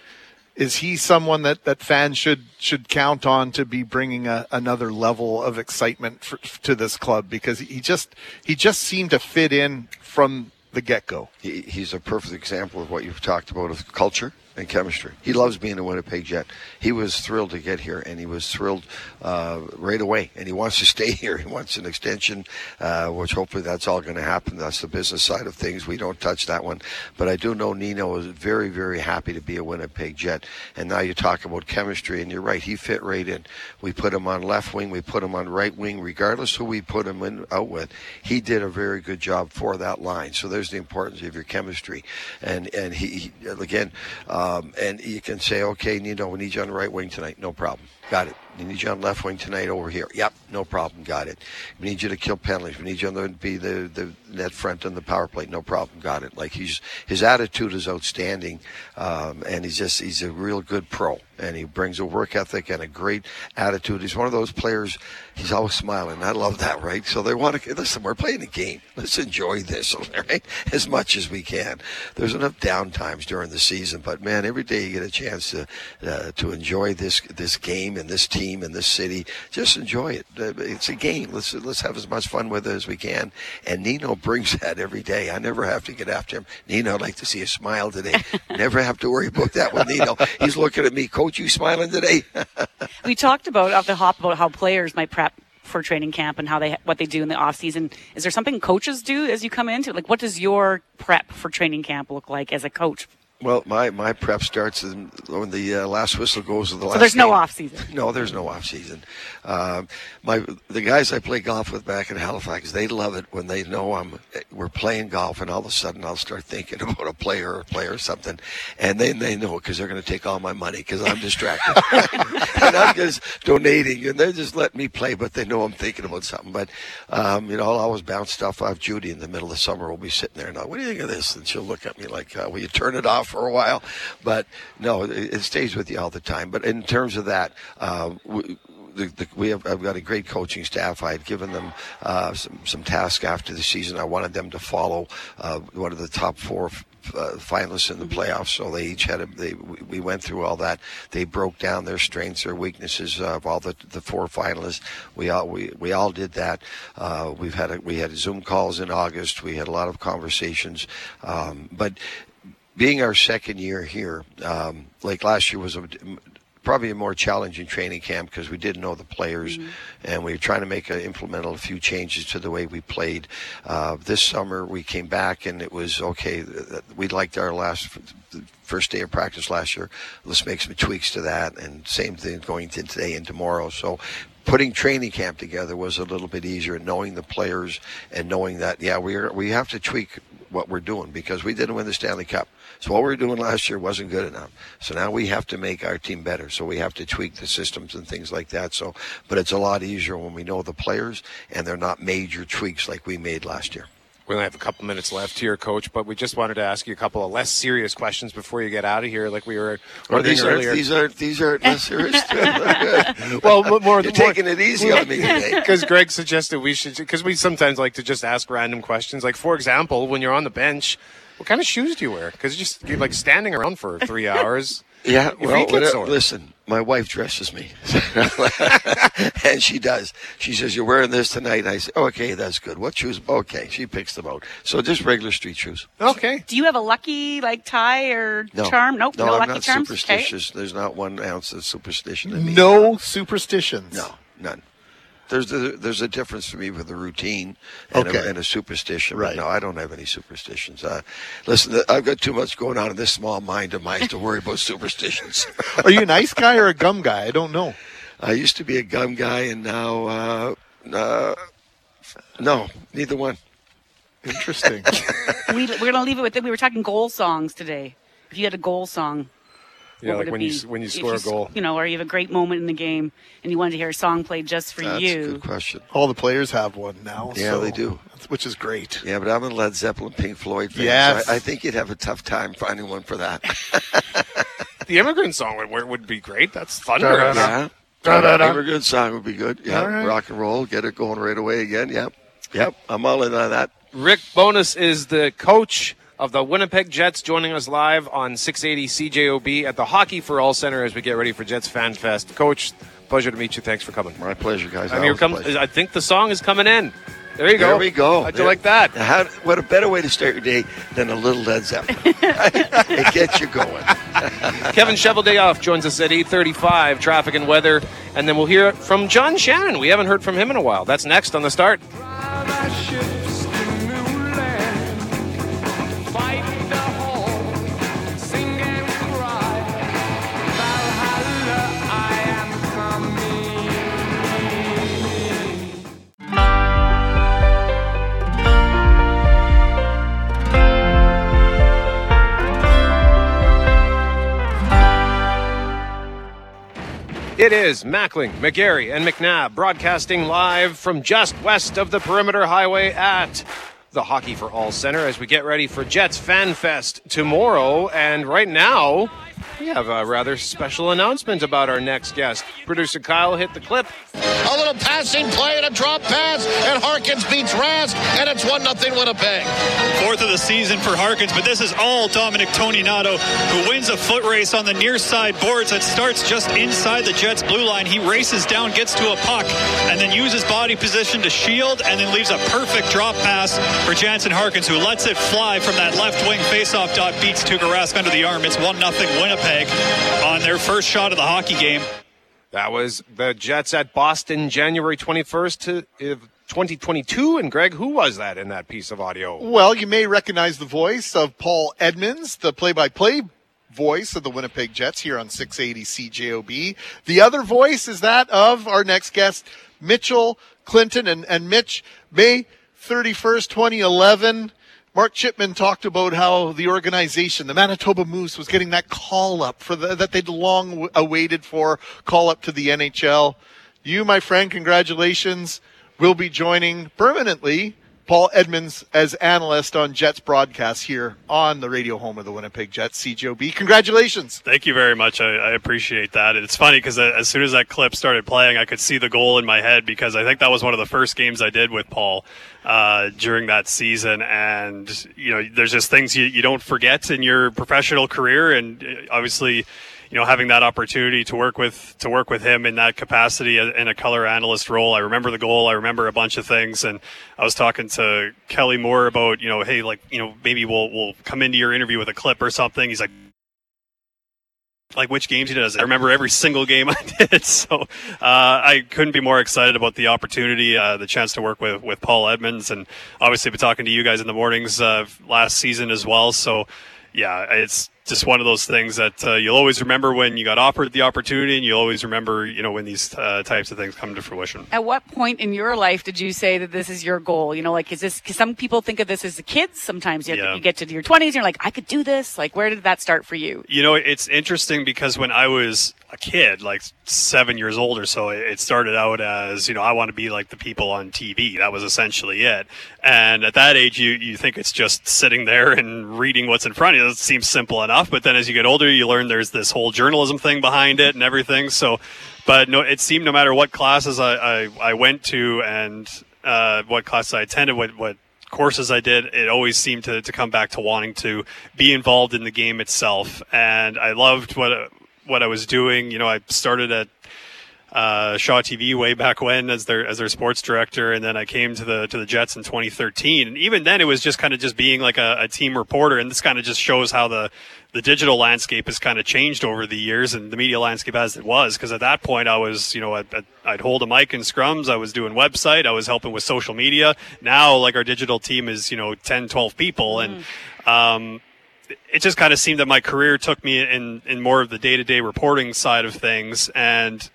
[0.56, 4.92] Is he someone that, that fans should should count on to be bringing a, another
[4.92, 7.30] level of excitement for, to this club?
[7.30, 11.28] Because he just he just seemed to fit in from the get go.
[11.40, 15.12] He, he's a perfect example of what you've talked about of culture and chemistry.
[15.22, 16.46] He loves being a Winnipeg Jet.
[16.78, 18.84] He was thrilled to get here, and he was thrilled
[19.22, 20.30] uh, right away.
[20.36, 21.38] And he wants to stay here.
[21.38, 22.44] He wants an extension,
[22.80, 24.56] uh, which hopefully that's all going to happen.
[24.56, 25.86] That's the business side of things.
[25.86, 26.82] We don't touch that one.
[27.16, 30.46] But I do know Nino is very, very happy to be a Winnipeg Jet.
[30.76, 32.62] And now you talk about chemistry, and you're right.
[32.62, 33.46] He fit right in.
[33.80, 34.90] We put him on left wing.
[34.90, 36.00] We put him on right wing.
[36.00, 37.90] Regardless who we put him in out with,
[38.22, 40.32] he did a very good job for that line.
[40.32, 42.04] So there's the importance of your chemistry.
[42.42, 43.92] And and he, he again.
[44.42, 47.38] Um, and you can say, okay, Nino, we need you on the right wing tonight.
[47.38, 47.88] No problem.
[48.10, 48.34] Got it.
[48.58, 50.08] We need you on left wing tonight over here.
[50.14, 51.04] Yep, no problem.
[51.04, 51.38] Got it.
[51.80, 52.78] We need you to kill penalties.
[52.78, 55.46] We need you to be the, the net front on the power play.
[55.46, 56.00] No problem.
[56.00, 56.36] Got it.
[56.36, 58.60] Like he's his attitude is outstanding,
[58.96, 62.68] um, and he's just he's a real good pro, and he brings a work ethic
[62.68, 63.24] and a great
[63.56, 64.02] attitude.
[64.02, 64.98] He's one of those players.
[65.34, 66.22] He's always smiling.
[66.22, 66.82] I love that.
[66.82, 67.06] Right.
[67.06, 68.02] So they want to listen.
[68.02, 68.82] We're playing a game.
[68.96, 69.96] Let's enjoy this,
[70.28, 70.44] right?
[70.72, 71.80] As much as we can.
[72.16, 75.52] There's enough down times during the season, but man, every day you get a chance
[75.52, 75.66] to
[76.06, 79.24] uh, to enjoy this this game and this team and this city.
[79.50, 80.26] Just enjoy it.
[80.38, 81.30] Uh, It's a game.
[81.32, 83.30] Let's let's have as much fun with it as we can.
[83.66, 85.30] And Nino brings that every day.
[85.30, 86.46] I never have to get after him.
[86.68, 88.22] Nino, I'd like to see a smile today.
[88.50, 90.16] never have to worry about that with Nino.
[90.40, 91.38] He's looking at me, Coach.
[91.38, 92.22] You smiling today?
[93.04, 96.48] We talked about off the hop about how players might prep for training camp and
[96.48, 97.90] how they what they do in the off season.
[98.14, 99.92] Is there something coaches do as you come into?
[99.92, 103.08] Like, what does your prep for training camp look like as a coach?
[103.42, 106.94] Well, my, my prep starts in, when the uh, last whistle goes to the last.
[106.94, 107.34] So there's no game.
[107.34, 107.94] off season.
[107.94, 109.02] No, there's no off season.
[109.44, 109.88] Um,
[110.22, 113.64] my the guys I play golf with back in Halifax, they love it when they
[113.64, 114.20] know I'm
[114.52, 117.60] we're playing golf, and all of a sudden I'll start thinking about a player or
[117.60, 118.38] a player or something,
[118.78, 121.82] and then they know because they're going to take all my money because I'm distracted,
[122.62, 126.04] and I'm just donating, and they're just letting me play, but they know I'm thinking
[126.04, 126.52] about something.
[126.52, 126.68] But
[127.08, 129.88] um, you know, I'll always bounce stuff off Judy in the middle of summer.
[129.88, 131.34] We'll be sitting there, and I'll, what do you think of this?
[131.34, 133.82] And she'll look at me like, uh, "Will you turn it off for a while?"
[134.22, 134.46] But
[134.78, 136.50] no, it, it stays with you all the time.
[136.50, 138.58] But in terms of that, uh, we,
[138.94, 141.02] the, the, we have I've got a great coaching staff.
[141.02, 143.98] I had given them uh, some some tasks after the season.
[143.98, 146.70] I wanted them to follow uh, one of the top four
[147.14, 149.26] uh, finalists in the playoffs, so they each had a.
[149.26, 150.80] They we we went through all that.
[151.10, 154.80] They broke down their strengths, their weaknesses of all the the four finalists.
[155.16, 156.62] We all we, we all did that.
[156.96, 159.42] Uh, we've had a, we had Zoom calls in August.
[159.42, 160.86] We had a lot of conversations,
[161.22, 161.94] um, but
[162.76, 165.88] being our second year here, um, like last year was a,
[166.62, 169.58] probably a more challenging training camp because we didn't know the players,
[170.04, 172.80] and we were trying to make a, implement a few changes to the way we
[172.80, 173.28] played.
[173.64, 176.44] Uh, this summer we came back and it was okay.
[176.96, 177.88] We liked our last
[178.62, 179.90] first day of practice last year.
[180.24, 183.68] Let's make some tweaks to that, and same thing going to today and tomorrow.
[183.68, 183.98] So.
[184.44, 187.78] Putting training camp together was a little bit easier, knowing the players
[188.10, 190.18] and knowing that yeah we are we have to tweak
[190.52, 192.48] what we're doing because we didn't win the Stanley Cup.
[192.80, 194.50] So what we were doing last year wasn't good enough.
[194.80, 196.50] So now we have to make our team better.
[196.50, 198.74] So we have to tweak the systems and things like that.
[198.74, 198.94] So,
[199.28, 202.88] but it's a lot easier when we know the players and they're not major tweaks
[202.88, 203.86] like we made last year.
[204.32, 206.86] We only have a couple minutes left here, Coach, but we just wanted to ask
[206.86, 209.58] you a couple of less serious questions before you get out of here, like we
[209.58, 212.22] were wondering these aren't these aren't these aren't less serious.
[213.42, 215.52] well, more You're taking it easy on me today.
[215.56, 219.22] because Greg suggested we should because we sometimes like to just ask random questions.
[219.22, 220.98] Like for example, when you're on the bench,
[221.36, 222.30] what kind of shoes do you wear?
[222.30, 224.82] Because just you're like standing around for three hours.
[225.04, 227.70] Yeah, Your well, feet whatever- listen, my wife dresses me,
[229.44, 230.12] and she does.
[230.38, 232.78] She says, "You're wearing this tonight." And I say, "Okay, that's good.
[232.78, 234.44] What shoes?" Okay, she picks them out.
[234.62, 235.86] So just regular street shoes.
[236.00, 236.44] Okay.
[236.46, 238.96] Do you have a lucky like tie or No, charm?
[238.96, 239.90] Nope, no, no, I'm lucky not charms.
[239.90, 239.96] Okay.
[239.98, 240.50] superstitious.
[240.52, 242.54] There's not one ounce of superstition in me.
[242.54, 243.94] No superstitions.
[243.94, 244.62] No, none.
[245.32, 247.56] There's a, there's a difference for me with a routine
[247.90, 248.18] and, Okay.
[248.18, 249.16] a, and a superstition.
[249.16, 249.36] but Right.
[249.36, 250.84] No, I don't have any superstitions.
[250.84, 251.00] Uh,
[251.46, 254.40] listen, I've got too much going on in this small mind of mine to worry
[254.40, 255.46] about superstitions.
[255.82, 257.24] Are you a nice guy or a gum guy?
[257.24, 257.72] I don't know.
[258.20, 260.54] I used to be a gum guy, and now, uh,
[260.92, 261.34] uh,
[262.38, 263.38] no, neither one.
[264.24, 264.84] Interesting.
[265.54, 266.44] we, we're gonna leave it with it.
[266.44, 267.96] We were talking goal songs today.
[268.30, 269.30] If you had a goal song,
[270.02, 270.46] Yeah, what like would it when be?
[270.46, 271.50] you when you If score a s- goal.
[271.54, 273.12] you know, or you have a great moment in the game
[273.42, 275.26] and you wanted to hear a song played just for That's a you.
[275.32, 275.80] good question.
[275.92, 277.32] All the players have one now.
[277.36, 277.98] Yeah, so- they do.
[278.28, 279.00] which is great.
[279.04, 280.84] Yeah, but I'm a Led Zeppelin, Pink Floyd fan.
[280.84, 281.26] Yes.
[281.26, 283.42] so I, I think you'd have a tough time finding one for that.
[284.88, 286.52] The immigrant song would, would be great.
[286.52, 287.06] That's thunder.
[287.12, 287.68] Yeah.
[288.02, 288.50] Da-da-da.
[288.50, 289.60] Immigrant song would be good.
[289.64, 289.80] Yeah.
[289.80, 290.04] All right.
[290.04, 291.88] Rock and roll, get it going right away again.
[291.88, 292.12] Yep.
[292.52, 292.74] Yep.
[292.88, 293.70] I'm all in on that.
[293.92, 299.64] Rick Bowness is the coach of the Winnipeg Jets, joining us live on 680 CJOB
[299.64, 302.36] at the Hockey for All Center as we get ready for Jets Fan Fest.
[302.36, 302.72] Coach,
[303.08, 303.62] pleasure to meet you.
[303.62, 304.14] Thanks for coming.
[304.20, 304.92] My pleasure, guys.
[304.92, 305.40] And here Always comes.
[305.42, 305.58] pleasure.
[305.58, 306.92] I think the song is coming in.
[307.36, 307.66] There you go.
[307.70, 308.22] There we go.
[308.22, 308.92] How'd you There- like that?
[308.92, 310.62] How, what a better way to start your day
[310.94, 311.98] than a little Led Zeppelin.
[312.22, 313.82] it gets you going.
[314.74, 317.00] Kevin Cheveldayoff joins us at 8:35.
[317.00, 317.82] Traffic and weather,
[318.14, 319.80] and then we'll hear from John Shannon.
[319.80, 320.84] We haven't heard from him in a while.
[320.84, 321.80] That's next on the start.
[347.42, 352.92] It is Mackling, McGarry, and McNabb broadcasting live from just west of the Perimeter Highway
[352.92, 353.44] at
[353.90, 357.88] the Hockey for All Center as we get ready for Jets Fan Fest tomorrow.
[357.88, 359.10] And right now,
[359.58, 362.44] we have a rather special announcement about our next guest.
[362.64, 363.88] Producer Kyle hit the clip.
[364.50, 368.62] A little passing play and a drop pass, and Harkins beats Rask, and it's 1
[368.62, 369.44] 0 Winnipeg.
[370.02, 373.96] fourth of the season for Harkins, but this is all Dominic Toninato, who wins a
[373.96, 377.86] foot race on the near side boards that starts just inside the Jets' blue line.
[377.86, 379.46] He races down, gets to a puck,
[379.90, 383.94] and then uses body position to shield, and then leaves a perfect drop pass for
[383.94, 387.96] Jansen Harkins, who lets it fly from that left wing faceoff dot, beats Tuukka Rask
[387.96, 388.44] under the arm.
[388.44, 389.68] It's 1 0 Winnipeg
[390.24, 391.82] on their first shot of the hockey game.
[392.52, 396.16] That was the Jets at Boston, January 21st to uh,
[396.48, 397.38] 2022.
[397.38, 399.42] And Greg, who was that in that piece of audio?
[399.42, 403.22] Well, you may recognize the voice of Paul Edmonds, the play-by-play
[403.72, 406.76] voice of the Winnipeg Jets here on 680 CJOB.
[407.06, 409.46] The other voice is that of our next guest,
[409.80, 411.08] Mitchell Clinton.
[411.08, 412.44] And, and Mitch, May
[412.78, 414.52] 31st, 2011,
[414.94, 419.62] Mark Chipman talked about how the organization, the Manitoba Moose, was getting that call up
[419.62, 423.34] for the, that they'd long awaited uh, for call up to the NHL.
[423.82, 425.62] You, my friend, congratulations,
[425.98, 427.74] will be joining permanently
[428.06, 432.70] Paul Edmonds as analyst on Jets broadcast here on the radio home of the Winnipeg
[432.70, 433.54] Jets, CJOB.
[433.54, 434.40] Congratulations.
[434.40, 435.20] Thank you very much.
[435.20, 436.34] I, I appreciate that.
[436.34, 439.08] And it's funny because as soon as that clip started playing, I could see the
[439.08, 441.50] goal in my head because I think that was one of the first games I
[441.50, 442.24] did with Paul
[442.64, 444.20] uh, during that season.
[444.20, 448.52] And, you know, there's just things you, you don't forget in your professional career.
[448.52, 449.64] And uh, obviously,
[450.12, 453.56] you know, having that opportunity to work with to work with him in that capacity
[453.56, 454.92] in a color analyst role.
[454.92, 455.68] I remember the goal.
[455.68, 457.00] I remember a bunch of things, and
[457.38, 460.90] I was talking to Kelly Moore about, you know, hey, like, you know, maybe we'll
[460.92, 462.90] we'll come into your interview with a clip or something.
[462.90, 463.10] He's like.
[464.94, 465.74] Like which games he does.
[465.74, 467.46] I remember every single game I did.
[467.46, 467.86] So uh,
[468.20, 472.02] I couldn't be more excited about the opportunity, uh, the chance to work with, with
[472.02, 472.86] Paul Edmonds, and
[473.18, 476.30] obviously been talking to you guys in the mornings uh, last season as well.
[476.32, 476.66] So
[477.14, 480.58] yeah, it's just one of those things that uh, you'll always remember when you got
[480.58, 483.94] offered the opportunity, and you'll always remember, you know, when these uh, types of things
[483.94, 484.66] come to fruition.
[484.72, 487.54] At what point in your life did you say that this is your goal?
[487.54, 489.80] You know, like, is this, cause some people think of this as the kids.
[489.80, 490.54] Sometimes you, Yeah.
[490.54, 492.36] you get to your 20s and you're like, I could do this.
[492.38, 493.64] Like, where did that start for you?
[493.68, 498.04] You know, it's interesting because when I was a kid, like seven years old or
[498.04, 500.90] so, it it started out as, you know, I want to be like the people
[500.90, 501.56] on TV.
[501.58, 502.66] That was essentially it.
[503.02, 506.74] And at that age, you, you think it's just sitting there and reading what's in
[506.74, 507.08] front of you.
[507.08, 507.91] It seems simple enough.
[508.10, 511.14] But then as you get older, you learn there's this whole journalism thing behind it
[511.14, 511.70] and everything.
[511.70, 512.00] So,
[512.46, 516.08] but no, it seemed no matter what classes I, I, I went to and
[516.44, 518.16] uh, what classes I attended, what, what
[518.50, 521.44] courses I did, it always seemed to, to come back to wanting to
[521.76, 523.42] be involved in the game itself.
[523.52, 524.92] And I loved what
[525.26, 526.10] what I was doing.
[526.10, 527.08] You know, I started at
[527.92, 531.44] uh, Shaw TV way back when as their as their sports director, and then I
[531.44, 533.48] came to the to the Jets in 2013.
[533.48, 536.18] And even then, it was just kind of just being like a, a team reporter.
[536.18, 537.50] And this kind of just shows how the
[537.92, 541.36] the digital landscape has kind of changed over the years, and the media landscape as
[541.36, 541.76] it was.
[541.76, 544.40] Because at that point, I was you know I'd, I'd- I'd hold a mic in
[544.40, 547.14] scrums, I was doing website, I was helping with social media.
[547.40, 550.44] Now, like our digital team is you know 10, 12 people, and
[550.86, 551.40] um,
[552.12, 554.78] it just kind of seemed that my career took me in in more of the
[554.78, 557.30] day to day reporting side of things and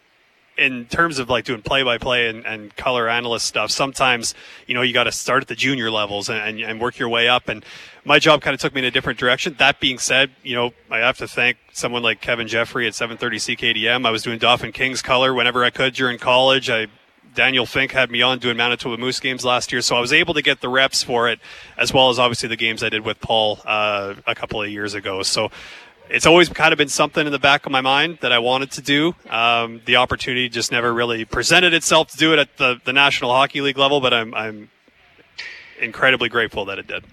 [0.57, 4.33] in terms of like doing play by play and color analyst stuff, sometimes,
[4.65, 7.09] you know, you got to start at the junior levels and, and, and work your
[7.09, 7.47] way up.
[7.47, 7.63] And
[8.03, 9.55] my job kind of took me in a different direction.
[9.59, 13.55] That being said, you know, I have to thank someone like Kevin Jeffrey at 730
[13.55, 14.05] CKDM.
[14.05, 16.69] I was doing Dauphin Kings color whenever I could during college.
[16.69, 16.87] I
[17.37, 20.33] Daniel Fink had me on doing Manitoba Moose games last year, so I was able
[20.33, 21.39] to get the reps for it,
[21.77, 24.95] as well as obviously the games I did with Paul uh, a couple of years
[24.95, 25.21] ago.
[25.21, 25.51] So
[26.09, 28.71] it's always kind of been something in the back of my mind that I wanted
[28.71, 29.15] to do.
[29.29, 33.31] Um, the opportunity just never really presented itself to do it at the, the National
[33.31, 34.69] Hockey League level, but I'm, I'm
[35.79, 37.03] incredibly grateful that it did.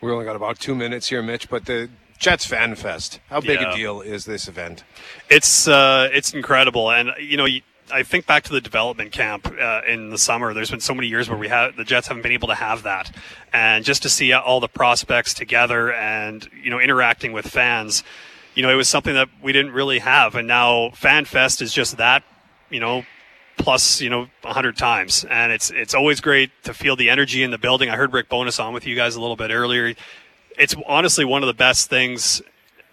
[0.00, 1.88] We only got about two minutes here, Mitch, but the
[2.18, 3.20] Jets Fan Fest.
[3.30, 3.72] How big Yeah.
[3.72, 4.84] a deal is this event?
[5.28, 7.62] It's uh, it's incredible, and you know, you,
[7.92, 10.54] I think back to the development camp uh, in the summer.
[10.54, 12.84] There's been so many years where we have the Jets haven't been able to have
[12.84, 13.14] that,
[13.52, 18.02] and just to see all the prospects together and you know interacting with fans,
[18.54, 21.72] you know, it was something that we didn't really have, and now Fan Fest is
[21.72, 22.22] just that,
[22.70, 23.04] you know.
[23.58, 27.42] Plus, you know, a hundred times, and it's it's always great to feel the energy
[27.42, 27.90] in the building.
[27.90, 29.94] I heard Rick Bowness on with you guys a little bit earlier.
[30.58, 32.42] It's honestly one of the best things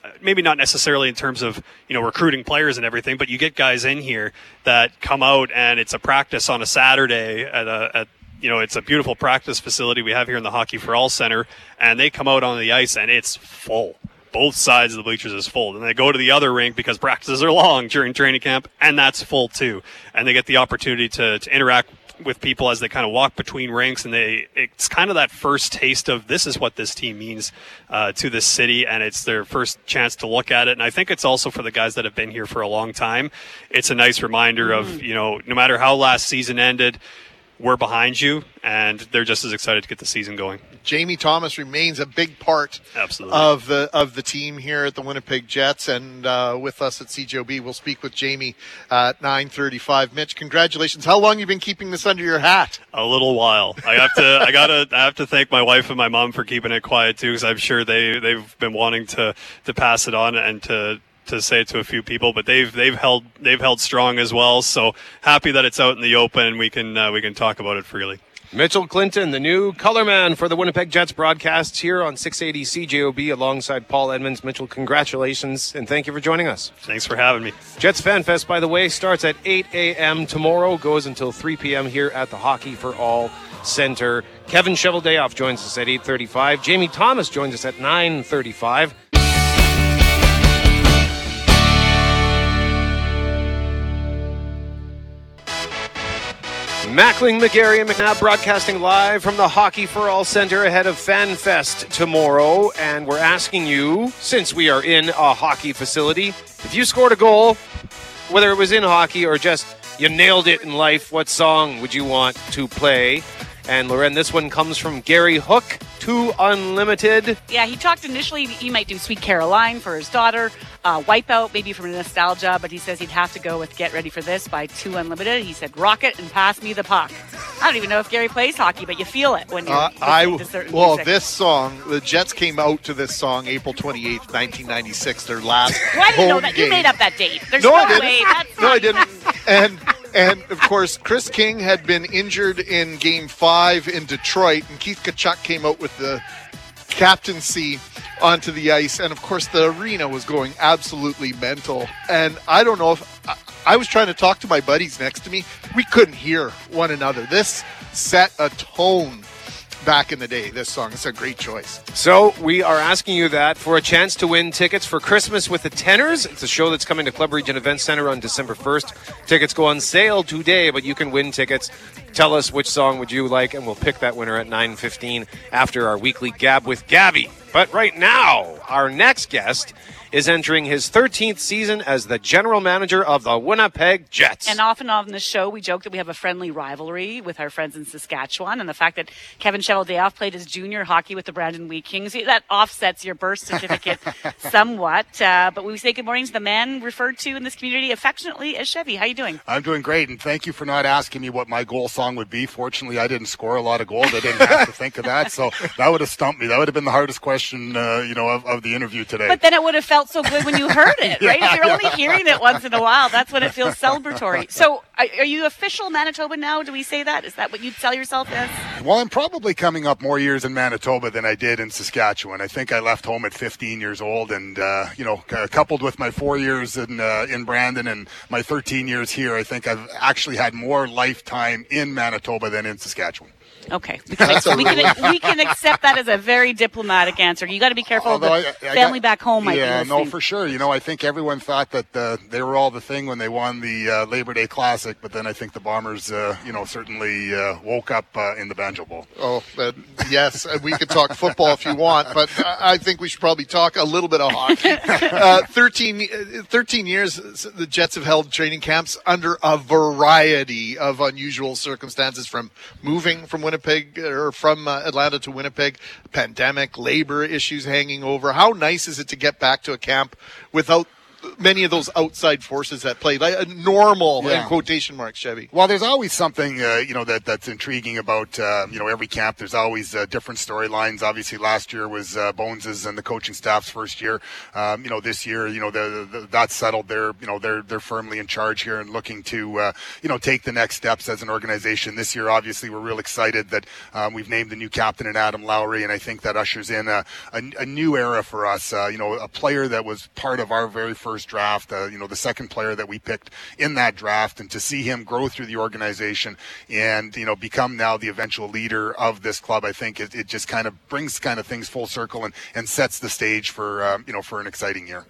[0.04, 3.38] uh, maybe not necessarily in terms of you know recruiting players and everything, but you
[3.38, 4.32] get guys in here
[4.64, 8.08] that come out and it's a practice on a Saturday at a at
[8.40, 11.10] you know it's a beautiful practice facility we have here in the Hockey for All
[11.10, 11.48] Center,
[11.80, 13.96] and they come out on the ice and it's full.
[14.32, 16.98] Both sides of the bleachers is full, and they go to the other rink because
[16.98, 19.82] practices are long during training camp, and that's full too.
[20.14, 21.92] And they get the opportunity to, to interact
[22.24, 25.32] with people as they kind of walk between ranks and they it's kind of that
[25.32, 27.52] first taste of this is what this team means
[27.90, 30.72] uh, to this city and it's their first chance to look at it.
[30.72, 32.94] And i think it's also for the guys that have been here for a long
[32.94, 33.32] time
[33.70, 37.00] it's a nice reminder of you know no matter how last season ended
[37.60, 41.58] we're behind you and they're just as excited to get the season going Jamie Thomas
[41.58, 43.38] remains a big part Absolutely.
[43.38, 47.08] of the of the team here at the Winnipeg Jets, and uh, with us at
[47.08, 48.56] CJOB, we'll speak with Jamie
[48.90, 50.14] at nine thirty-five.
[50.14, 51.06] Mitch, congratulations!
[51.06, 52.80] How long you been keeping this under your hat?
[52.94, 53.76] a little while.
[53.86, 54.40] I have to.
[54.46, 54.88] I gotta.
[54.92, 57.44] I have to thank my wife and my mom for keeping it quiet too, because
[57.44, 61.62] I'm sure they they've been wanting to to pass it on and to to say
[61.62, 64.62] it to a few people, but they've they've held they've held strong as well.
[64.62, 67.60] So happy that it's out in the open and we can uh, we can talk
[67.60, 68.20] about it freely.
[68.52, 73.32] Mitchell Clinton, the new color man for the Winnipeg Jets broadcasts here on 680 CJOB
[73.32, 74.44] alongside Paul Edmonds.
[74.44, 76.72] Mitchell, congratulations and thank you for joining us.
[76.80, 77.54] Thanks for having me.
[77.78, 80.26] Jets Fan Fest, by the way, starts at 8 a.m.
[80.26, 81.86] tomorrow, goes until 3 p.m.
[81.86, 83.30] here at the Hockey for All
[83.64, 84.24] Center.
[84.48, 86.64] Kevin Cheveldayoff joins us at 8.35.
[86.64, 88.94] Jamie Thomas joins us at 9.35.
[96.90, 101.88] Mackling, McGarry, and McNabb broadcasting live from the Hockey for All Center ahead of FanFest
[101.90, 102.72] tomorrow.
[102.80, 107.16] And we're asking you, since we are in a hockey facility, if you scored a
[107.16, 107.54] goal,
[108.30, 109.68] whether it was in hockey or just
[110.00, 113.22] you nailed it in life, what song would you want to play?
[113.68, 117.38] And Loren, this one comes from Gary Hook, Two Unlimited.
[117.50, 120.52] Yeah, he talked initially he might do Sweet Caroline for his daughter,
[120.84, 124.10] uh, Wipeout maybe from nostalgia, but he says he'd have to go with Get Ready
[124.10, 125.44] for This by Two Unlimited.
[125.44, 127.12] He said Rocket and Pass Me the Puck.
[127.62, 129.90] I don't even know if Gary plays hockey, but you feel it when you're Uh,
[130.02, 131.06] I to certain well, music.
[131.06, 135.26] this song, the Jets came out to this song April twenty eighth, nineteen ninety six.
[135.26, 135.80] Their last.
[135.96, 136.56] Well, I didn't know that.
[136.56, 136.66] game.
[136.66, 137.42] You made up that date.
[137.52, 138.02] There's No, no, I didn't.
[138.02, 138.20] way.
[138.24, 139.10] That's No, I didn't.
[139.48, 139.80] And
[140.14, 145.02] and of course, Kris King had been injured in Game Five in Detroit, and Keith
[145.04, 146.22] Tkachuk came out with the
[146.90, 147.80] captaincy
[148.22, 151.88] onto the ice, and of course, the arena was going absolutely mental.
[152.10, 155.24] And I don't know if I, I was trying to talk to my buddies next
[155.26, 155.46] to me.
[155.76, 157.26] We couldn't hear one another.
[157.28, 159.24] This set a tone
[159.90, 160.52] back in the day.
[160.52, 160.92] This song.
[160.92, 161.82] It's a great choice.
[161.96, 165.64] So we are asking you that for a chance to win tickets for Christmas with
[165.64, 166.28] the Tenors.
[166.28, 169.26] It's a show that's coming to Club Regent Event Center on December 1st.
[169.26, 171.72] Tickets go on sale today, but you can win tickets.
[172.14, 175.88] Tell us which song would you like, and we'll pick that winner at 9:15 after
[175.88, 177.32] our weekly Gab with Gabby.
[177.52, 179.74] But right now, our next guest
[180.12, 184.50] is entering his 13th season as the general manager of the Winnipeg Jets.
[184.50, 187.50] And often on the show, we joke that we have a friendly rivalry with our
[187.50, 191.34] friends in Saskatchewan, and the fact that Kevin Cheveldayoff played his junior hockey with the
[191.34, 194.00] Brandon Wheat Kings that offsets your birth certificate
[194.38, 195.22] somewhat.
[195.22, 198.58] Uh, but we say good morning to the man referred to in this community affectionately
[198.58, 198.96] as Chevy.
[198.96, 199.40] How are you doing?
[199.48, 202.30] I'm doing great, and thank you for not asking me what my goal song would
[202.30, 202.46] be.
[202.46, 204.08] Fortunately, I didn't score a lot of goals.
[204.08, 206.48] I didn't have to think of that, so that would have stumped me.
[206.48, 209.28] That would have been the hardest question, uh, you know, of, of the interview today.
[209.28, 211.40] But then it would have felt so good when you heard it, right?
[211.40, 211.74] Yeah, if you're yeah.
[211.74, 214.50] only hearing it once in a while, that's when it feels celebratory.
[214.52, 216.64] So, are, are you official Manitoba now?
[216.64, 217.26] Do we say that?
[217.26, 218.50] Is that what you'd tell yourself as?
[218.84, 222.40] Well, I'm probably coming up more years in Manitoba than I did in Saskatchewan.
[222.42, 225.82] I think I left home at 15 years old, and uh, you know, c- coupled
[225.82, 229.68] with my four years in uh, in Brandon and my 13 years here, I think
[229.68, 233.32] I've actually had more lifetime in Manitoba than in Saskatchewan.
[233.72, 237.46] Okay, we can, we, can, we can accept that as a very diplomatic answer.
[237.46, 239.46] You got to be careful of the Although I- I family got- back home.
[239.46, 240.48] Might yeah, be no, for sure.
[240.48, 243.30] You know, I think everyone thought that uh, they were all the thing when they
[243.30, 246.66] won the uh, Labor Day Classic, but then I think the Bombers, uh, you know,
[246.66, 249.06] certainly uh, woke up uh, in the Banjo Bowl.
[249.20, 249.72] Oh, uh,
[250.10, 253.20] yes, uh, we could talk football if you want, but I I think we should
[253.20, 254.70] probably talk a little bit of hockey.
[255.20, 256.02] Uh, 13,
[256.40, 262.28] uh, 13 years, the Jets have held training camps under a variety of unusual circumstances
[262.28, 262.52] from
[262.82, 265.80] moving from Winnipeg or from uh, Atlanta to Winnipeg,
[266.12, 268.34] pandemic, labor issues hanging over.
[268.34, 270.16] How nice is it to get back to a camp
[270.52, 270.88] without
[271.38, 274.42] many of those outside forces at play, like a normal Yeah.
[274.42, 275.50] in quotation marks, Chevy?
[275.52, 279.08] Well, there's always something uh, you know that that's intriguing about uh, you know every
[279.08, 279.38] camp.
[279.38, 281.02] There's always uh, different storylines.
[281.02, 284.22] Obviously, last year was uh, Bowness's and the coaching staff's first year.
[284.56, 286.88] Um, you know, this year, you know, the, the, that's settled.
[286.88, 290.18] They're you know they're they're firmly in charge here and looking to uh, you know
[290.18, 291.96] take the next steps as an organization.
[291.96, 295.44] This year, obviously, we're real excited that um, we've named the new captain in Adam
[295.44, 297.04] Lowry, and I think that ushers in a,
[297.34, 298.72] a, a new era for us.
[298.72, 301.72] Uh, you know, a player that was part of our very first draft.
[301.72, 304.84] Uh, you know, the second player that we picked in that draft, and to see
[304.84, 306.38] him grow through the organization
[306.70, 310.28] and you know become now the eventual leader of this club, I think it, it
[310.28, 313.84] just kind of brings kind of things full circle and, and sets the stage for
[313.84, 315.06] um, you know for an exciting year.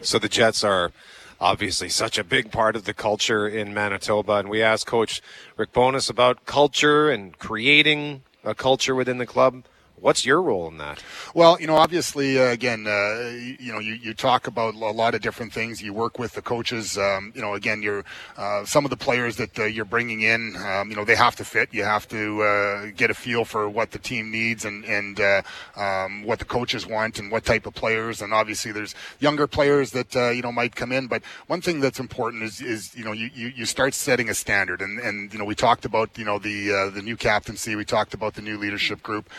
[0.00, 0.92] So the Jets are
[1.40, 4.34] obviously such a big part of the culture in Manitoba.
[4.34, 5.20] And we asked Coach
[5.56, 9.64] Rick Bowness about culture and creating a culture within the club.
[9.96, 11.02] What's your role in that?
[11.34, 14.78] Well, you know, obviously, uh, again, uh, you, you know, you, you talk about a
[14.78, 15.80] lot of different things.
[15.80, 16.98] You work with the coaches.
[16.98, 18.04] Um, you know, again, you're
[18.36, 20.56] uh, some of the players that uh, you're bringing in.
[20.56, 21.68] Um, you know, they have to fit.
[21.72, 25.42] You have to uh, get a feel for what the team needs and and uh,
[25.76, 28.20] um, what the coaches want and what type of players.
[28.20, 31.06] And obviously, there's younger players that you know might come in.
[31.06, 34.34] But one thing that's important is is you know you, you, you start setting a
[34.34, 34.82] standard.
[34.82, 37.76] And and you know we talked about you know the the new captaincy.
[37.76, 39.30] We talked about the new leadership group.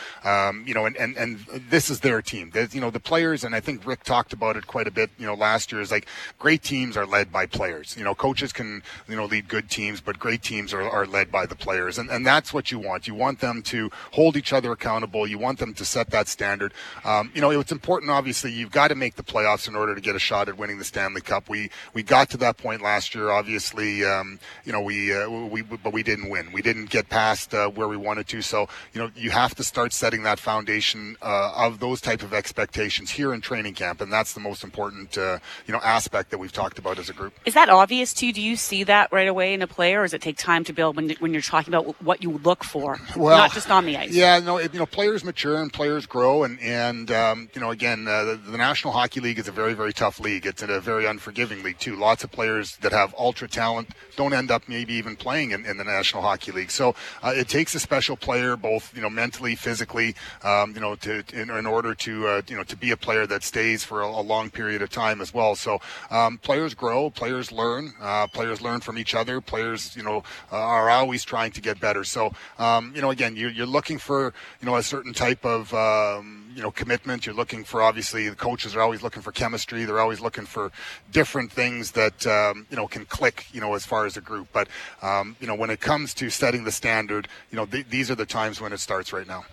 [0.65, 1.39] You know, and, and, and
[1.69, 2.51] this is their team.
[2.71, 5.25] You know, the players, and I think Rick talked about it quite a bit, you
[5.25, 6.07] know, last year is like
[6.39, 7.95] great teams are led by players.
[7.97, 11.31] You know, coaches can, you know, lead good teams, but great teams are, are led
[11.31, 11.97] by the players.
[11.97, 13.07] And, and that's what you want.
[13.07, 15.27] You want them to hold each other accountable.
[15.27, 16.73] You want them to set that standard.
[17.03, 20.01] Um, you know, it's important, obviously, you've got to make the playoffs in order to
[20.01, 21.49] get a shot at winning the Stanley Cup.
[21.49, 23.29] We, we got to that point last year.
[23.29, 26.51] Obviously, um, you know, we, uh, we, but we didn't win.
[26.51, 28.41] We didn't get past uh, where we wanted to.
[28.41, 32.21] So, you know, you have to start setting that that foundation uh, of those type
[32.21, 36.31] of expectations here in training camp, and that's the most important uh, you know aspect
[36.31, 37.33] that we've talked about as a group.
[37.45, 38.33] Is that obvious to you?
[38.33, 40.73] Do you see that right away in a player, or does it take time to
[40.73, 43.97] build when, when you're talking about what you look for, Well, not just on the
[43.97, 44.11] ice?
[44.11, 47.71] Yeah, no, it, you know, players mature and players grow, and and um, you know,
[47.71, 50.45] again, uh, the, the National Hockey League is a very very tough league.
[50.45, 51.95] It's a very unforgiving league too.
[51.95, 55.77] Lots of players that have ultra talent don't end up maybe even playing in, in
[55.77, 56.71] the National Hockey League.
[56.71, 60.95] So uh, it takes a special player, both you know, mentally, physically, um, you know,
[60.95, 64.01] to in, in order to uh, you know to be a player that stays for
[64.01, 65.55] a, a long period of time as well.
[65.55, 65.80] So
[66.11, 69.41] um, players grow, players learn, uh, players learn from each other.
[69.41, 72.03] Players, you know, uh, are always trying to get better.
[72.03, 75.73] So um, you know, again, you're, you're looking for you know a certain type of
[75.73, 77.26] um, you know commitment.
[77.26, 79.86] You're looking for obviously the coaches are always looking for chemistry.
[79.86, 80.71] They're always looking for
[81.11, 83.45] different things that um, you know can click.
[83.51, 84.67] You know as far as a group, but
[85.01, 88.15] um, you know when it comes to setting the standard, you know th- these are
[88.15, 89.45] the times when it starts right now.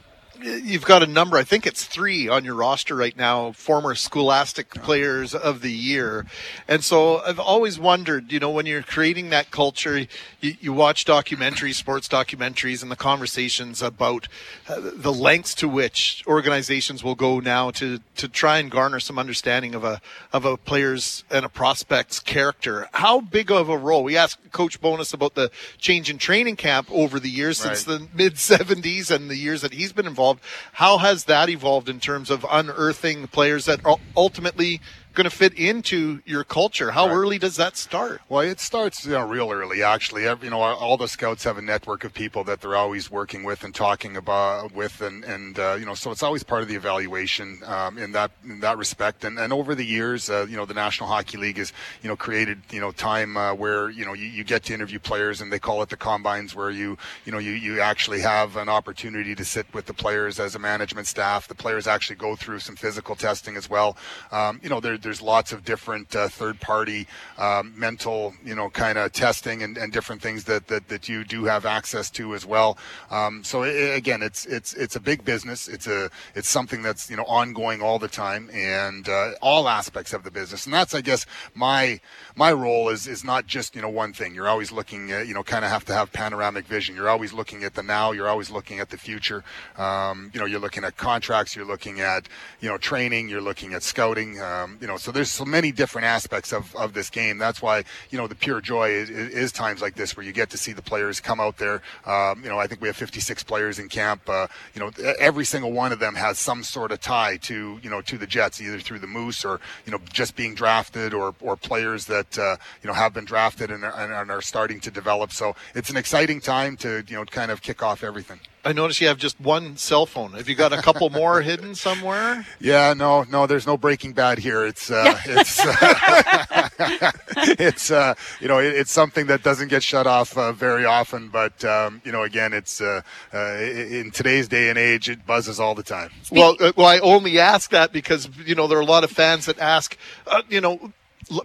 [0.43, 4.71] You've got a number, I think it's three on your roster right now, former Scholastic
[4.71, 6.27] Players of the Year.
[6.67, 10.07] And so I've always wondered, you know, when you're creating that culture,
[10.41, 14.27] you, you watch documentaries, sports documentaries, and the conversations about
[14.69, 19.21] uh, the lengths to which organizations will go now to, to try and garner some
[19.21, 20.01] understanding of a,
[20.33, 22.89] of a player's and a prospect's character.
[22.95, 24.03] How big of a role?
[24.03, 28.09] We asked Coach Bowness about the change in training camp over the years since the
[28.13, 30.32] mid 70s and the years that he's been involved.
[30.73, 33.81] How has that evolved in terms of unearthing players that
[34.17, 34.81] ultimately
[35.15, 36.91] going to fit into your culture?
[36.91, 38.21] How early does that start?
[38.29, 40.25] Well, it starts you know, real early, actually.
[40.25, 43.65] You know, all the scouts have a network of people that they're always working with
[43.65, 46.75] and talking about with, and and uh, you know, so it's always part of the
[46.75, 49.25] evaluation um, in that in that respect.
[49.25, 52.17] And and over the years, uh, you know, the National Hockey League has you know
[52.17, 55.53] created you know time uh, where you know you, you get to interview players, and
[55.53, 59.35] they call it the combines, where you you know you you actually have an opportunity
[59.35, 61.49] to sit with the players as a management staff.
[61.49, 63.97] The players actually go through some physical testing as well.
[64.31, 67.07] Um, you know, there, there's lots of different uh, third-party
[67.39, 71.25] um, mental, you know, kind of testing and, and different things that, that that you
[71.25, 72.79] do have access to as well.
[73.11, 75.69] Um, so i again, it's it's it's a big business.
[75.69, 80.13] It's a it's something that's you know ongoing all the time and uh, all aspects
[80.13, 80.67] of the business.
[80.67, 82.01] And that's I guess my
[82.37, 84.35] my role is is not just you know one thing.
[84.35, 86.95] You're always looking at you know kind of have to have panoramic vision.
[86.95, 88.13] You're always looking at the now.
[88.13, 89.45] You're always looking at the future.
[89.77, 91.57] Um, you know, you're looking at contracts.
[91.57, 92.29] You're looking at
[92.61, 93.29] you know training.
[93.29, 94.41] You're looking at scouting.
[94.41, 97.39] Um, you know, so there's so many different aspects of, of this game.
[97.39, 100.51] That's why you know the pure joy is, is times like this where you get
[100.51, 101.83] to see the players come out there.
[102.07, 104.29] Um, you know, I think we have 56 players in camp.
[104.29, 107.91] Uh, you know, every single one of them has some sort of tie to you
[107.91, 111.35] know to the Jets, either through the Moose or you know just being drafted or
[111.41, 114.91] or players that uh, you know have been drafted and are, and are starting to
[114.91, 115.33] develop.
[115.33, 118.41] So it's an exciting time to you know kind of kick off everything.
[118.65, 120.33] I notice you have just one cell phone.
[120.35, 122.47] Have you got a couple more hidden somewhere?
[122.61, 124.65] Yeah, no, no, there's no Breaking Bad here.
[124.65, 127.11] It's uh, it's uh,
[127.59, 131.29] it's uh, you know it, it's something that doesn't get shut off uh, very often.
[131.29, 133.03] But um, you know, again, it's uh,
[133.35, 136.11] uh, in today's day and age, it buzzes all the time.
[136.31, 139.11] Well, uh, well, I only ask that because you know there are a lot of
[139.11, 139.97] fans that ask,
[140.27, 140.93] uh, you know.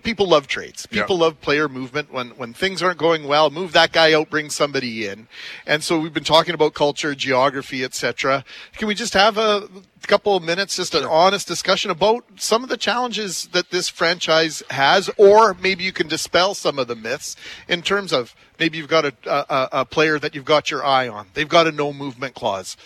[0.03, 0.85] People love trades.
[0.85, 2.11] People love player movement.
[2.11, 5.27] When when things aren't going well, move that guy out, bring somebody in.
[5.65, 8.43] And so we've been talking about culture, geography, etc.
[8.73, 9.69] Can we just have a
[10.07, 14.63] couple of minutes, just an honest discussion about some of the challenges that this franchise
[14.69, 17.35] has, or maybe you can dispel some of the myths
[17.67, 21.07] in terms of maybe you've got a, a, a player that you've got your eye
[21.07, 21.27] on.
[21.33, 22.77] They've got a no movement clause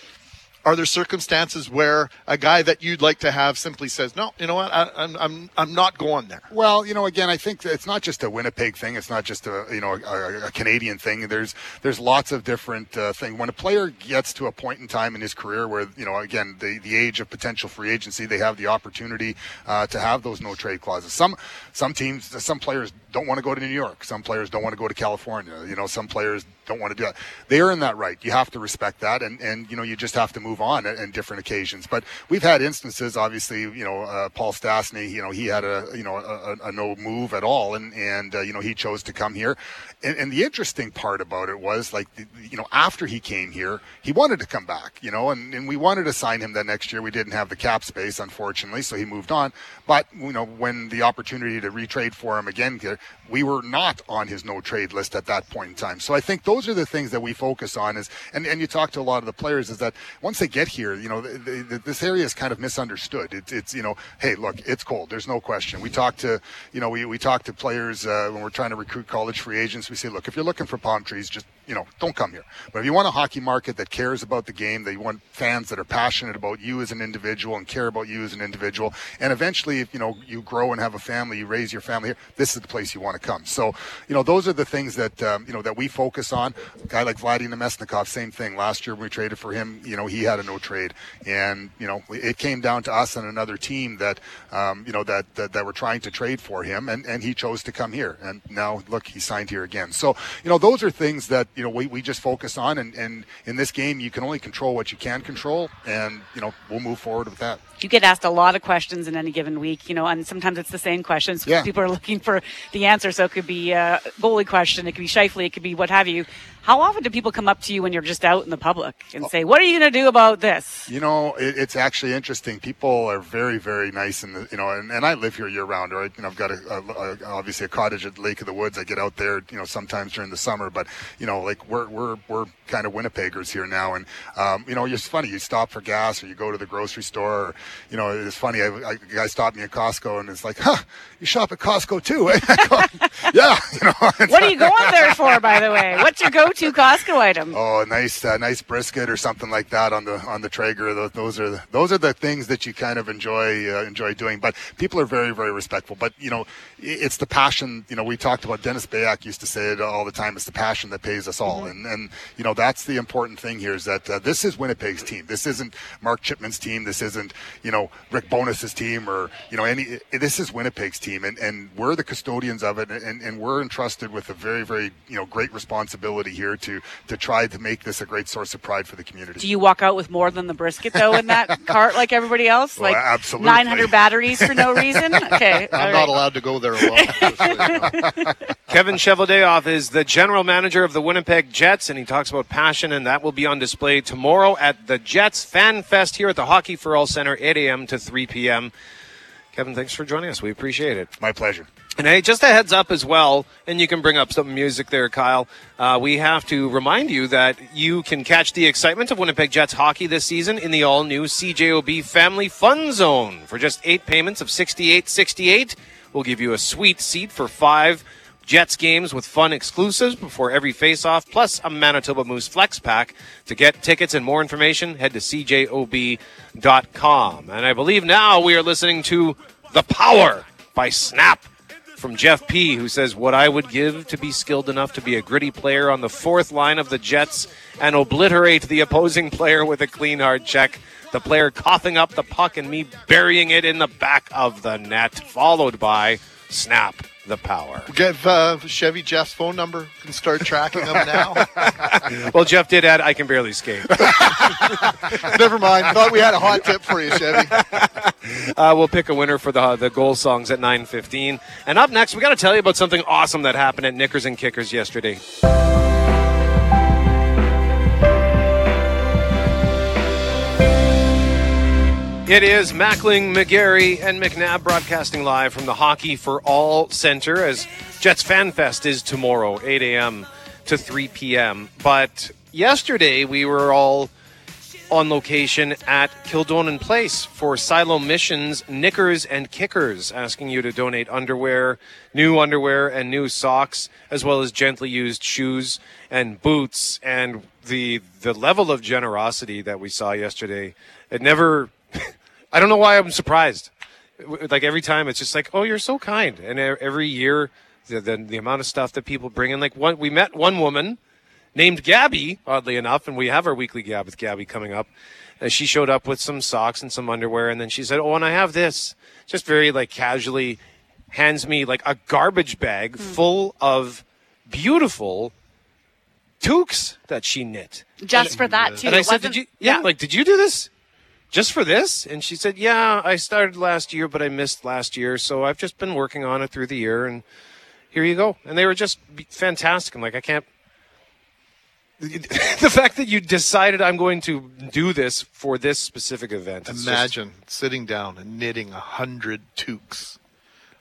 [0.65, 4.47] are there circumstances where a guy that you'd like to have simply says, "No, you
[4.47, 4.71] know what?
[4.71, 8.01] I, I'm I'm I'm not going there." Well, you know, again, I think it's not
[8.01, 8.95] just a Winnipeg thing.
[8.95, 11.27] It's not just a you know a, a Canadian thing.
[11.27, 13.37] There's there's lots of different uh, things.
[13.37, 16.17] When a player gets to a point in time in his career where you know
[16.17, 19.35] again the the age of potential free agency, they have the opportunity
[19.65, 21.13] uh, to have those no trade clauses.
[21.13, 21.35] Some
[21.73, 24.03] some teams, some players don't want to go to New York.
[24.03, 25.53] Some players don't want to go to California.
[25.67, 27.15] You know, some players don't want to do that.
[27.47, 28.17] They earn that right.
[28.21, 30.85] You have to respect that, and and you know you just have to move on
[30.85, 31.87] at different occasions.
[31.87, 35.87] But we've had instances, obviously, you know, uh, Paul Stastny, you know, he had a
[35.95, 38.73] you know a, a, a no move at all, and and uh, you know he
[38.73, 39.57] chose to come here.
[40.03, 42.07] And, and the interesting part about it was like
[42.49, 45.67] you know after he came here, he wanted to come back, you know, and, and
[45.67, 47.01] we wanted to sign him that next year.
[47.01, 49.53] We didn't have the cap space, unfortunately, so he moved on.
[49.87, 52.79] But you know when the opportunity to retrade for him again,
[53.29, 55.99] we were not on his no trade list at that point in time.
[55.99, 57.97] So I think those are the things that we focus on.
[57.97, 60.47] Is and, and you talk to a lot of the players is that once they
[60.47, 63.33] get here, you know, the, the, this area is kind of misunderstood.
[63.33, 65.09] It's it's you know, hey, look, it's cold.
[65.09, 65.81] There's no question.
[65.81, 66.41] We talk to
[66.73, 69.59] you know we we talk to players uh, when we're trying to recruit college free
[69.59, 69.90] agents.
[69.91, 72.43] We say, look, if you're looking for palm trees, just you know, don't come here.
[72.73, 75.21] But if you want a hockey market that cares about the game, that you want
[75.31, 78.41] fans that are passionate about you as an individual and care about you as an
[78.41, 81.81] individual, and eventually, if you know, you grow and have a family, you raise your
[81.81, 83.45] family here, this is the place you want to come.
[83.45, 83.73] So,
[84.09, 86.53] you know, those are the things that um, you know that we focus on.
[86.83, 88.57] A guy like Vladimir Namestnikov, same thing.
[88.57, 90.93] Last year when we traded for him, you know, he had a no trade,
[91.25, 94.19] and you know, it came down to us and another team that
[94.51, 97.33] um, you know that, that that were trying to trade for him, and and he
[97.33, 99.93] chose to come here, and now look, he signed here again.
[99.93, 102.93] So, you know, those are things that you know we, we just focus on, and
[102.95, 106.53] and in this game, you can only control what you can control, and you know,
[106.69, 107.59] we'll move forward with that.
[107.79, 110.57] You get asked a lot of questions in any given week, you know, and sometimes
[110.57, 111.47] it's the same questions.
[111.47, 111.63] Yeah.
[111.63, 112.41] People are looking for
[112.73, 113.11] the answer.
[113.11, 115.89] So it could be a goalie question, it could be Scheifele, it could be what
[115.89, 116.25] have you.
[116.63, 118.95] How often do people come up to you when you're just out in the public
[119.15, 122.13] and say, "What are you going to do about this?" You know, it, it's actually
[122.13, 122.59] interesting.
[122.59, 125.91] People are very, very nice, and you know, and, and I live here year round.
[125.91, 128.53] Right, you know, I've got a, a, a obviously a cottage at Lake of the
[128.53, 128.77] Woods.
[128.77, 130.85] I get out there, you know, sometimes during the summer, but
[131.17, 134.05] you know, like we're we're we're kind of Winnipeggers here now, and
[134.37, 135.29] um, you know, it's funny.
[135.29, 137.55] You stop for gas, or you go to the grocery store, or
[137.89, 138.61] you know, it's funny.
[138.61, 140.83] I, I, a guy stopped me at Costco, and it's like, "Huh,
[141.21, 142.39] you shop at Costco too?" eh?"
[143.33, 143.93] Yeah, you know.
[144.31, 145.95] What are you going there for, by the way?
[145.97, 147.55] What's your go-to Costco item?
[147.61, 150.93] Oh, a nice, uh, nice brisket or something like that on the on the Traeger.
[150.95, 154.15] Those, those are the, those are the things that you kind of enjoy uh, enjoy
[154.15, 154.39] doing.
[154.39, 155.95] But people are very very respectful.
[155.95, 156.45] But you know,
[156.79, 157.85] it's the passion.
[157.87, 160.35] You know, we talked about Dennis Beyak used to say it all the time.
[160.35, 161.65] It's the passion that pays us all.
[161.65, 165.03] And and you know that's the important thing here is that uh, this is Winnipeg's
[165.03, 165.25] team.
[165.27, 166.83] This isn't Mark Chipman's team.
[166.85, 169.99] This isn't you know Rick Bowness's team or you know any.
[170.11, 174.11] This is Winnipeg's team, and and we're the custodians of it, and and we're entrusted
[174.11, 178.01] with a very very you know great responsibility here to to try to make this
[178.01, 179.39] a great source of pride for the community.
[179.39, 182.47] Do you walk out with more than the brisket though in that cart like everybody
[182.47, 182.77] else?
[182.77, 183.51] Well, like absolutely.
[183.51, 185.13] 900 batteries for no reason?
[185.31, 185.67] Okay.
[185.71, 185.91] I'm right.
[185.93, 187.05] not allowed to go there alone.
[188.67, 192.91] Kevin Cheveldayoff is the general manager of the Winnipeg Jets, and he talks about passion,
[192.91, 196.47] and that will be on display tomorrow at the Jets Fan Fest here at the
[196.47, 197.87] Hockey for All Center, 8 a.m.
[197.87, 198.71] to 3 p.m.
[199.53, 200.41] Kevin, thanks for joining us.
[200.41, 201.09] We appreciate it.
[201.19, 201.67] My pleasure.
[201.97, 204.89] And hey, just a heads up as well, and you can bring up some music
[204.89, 205.45] there, Kyle.
[205.77, 209.73] Uh, we have to remind you that you can catch the excitement of Winnipeg Jets
[209.73, 213.41] hockey this season in the all new CJOB Family Fun Zone.
[213.45, 215.75] For just eight payments of sixty-eight sixty-eight,
[216.13, 218.05] we'll give you a sweet seat for five
[218.45, 223.15] Jets games with fun exclusives before every face-off, plus a Manitoba Moose Flex Pack.
[223.45, 226.19] To get tickets and more information, head to cjob.com.
[227.49, 229.35] And I believe now we are listening to
[229.73, 231.45] The Power by Snap
[231.95, 235.15] from Jeff P., who says, What I would give to be skilled enough to be
[235.15, 237.47] a gritty player on the fourth line of the Jets
[237.79, 240.79] and obliterate the opposing player with a clean hard check.
[241.11, 244.77] The player coughing up the puck and me burying it in the back of the
[244.77, 246.17] net, followed by
[246.49, 246.95] Snap
[247.27, 247.83] the Power.
[247.95, 251.33] Get uh, Chevy Jeff's phone number and start tracking them now.
[252.33, 253.85] well, Jeff did add, I can barely skate.
[255.39, 255.85] Never mind.
[255.93, 257.47] Thought we had a hot tip for you, Chevy.
[258.55, 261.39] Uh, we'll pick a winner for the the goal songs at 9:15.
[261.65, 264.25] And up next, we got to tell you about something awesome that happened at Knickers
[264.25, 265.19] and Kickers yesterday.
[272.31, 277.67] It is Mackling, McGarry, and McNabb broadcasting live from the Hockey for All Center as
[277.99, 280.25] Jets Fan Fest is tomorrow, 8 a.m.
[280.67, 281.67] to 3 p.m.
[281.83, 284.09] But yesterday we were all
[284.89, 291.09] on location at Kildonan Place for Siloam Mission's Knickers and Kickers, asking you to donate
[291.09, 291.79] underwear,
[292.13, 296.97] new underwear, and new socks, as well as gently used shoes and boots.
[297.03, 300.75] And the the level of generosity that we saw yesterday,
[301.09, 301.69] it never.
[302.51, 303.69] I don't know why I'm surprised.
[304.49, 306.39] Like every time, it's just like, oh, you're so kind.
[306.39, 307.49] And every year,
[307.87, 309.59] the the, the amount of stuff that people bring in.
[309.59, 310.97] Like one, we met one woman
[311.55, 314.87] named Gabby, oddly enough, and we have our weekly gab with Gabby coming up.
[315.41, 318.15] Uh, she showed up with some socks and some underwear, and then she said, "Oh,
[318.15, 318.95] and I have this."
[319.25, 320.59] Just very like casually
[321.09, 324.05] hands me like a garbage bag full of
[324.49, 325.31] beautiful
[326.39, 327.85] toques that she knit.
[328.03, 328.87] Just for that too.
[328.87, 329.45] And I said, "Did you?
[329.59, 330.69] Yeah, like, did you do this
[331.31, 334.95] just for this?" And she said, "Yeah, I started last year, but I missed last
[334.95, 337.23] year, so I've just been working on it through the year, and
[337.89, 339.95] here you go." And they were just fantastic.
[339.95, 340.45] I'm like, I can't.
[342.01, 346.67] the fact that you decided I'm going to do this for this specific event.
[346.67, 350.17] it's just- Imagine sitting down and knitting a hundred toques.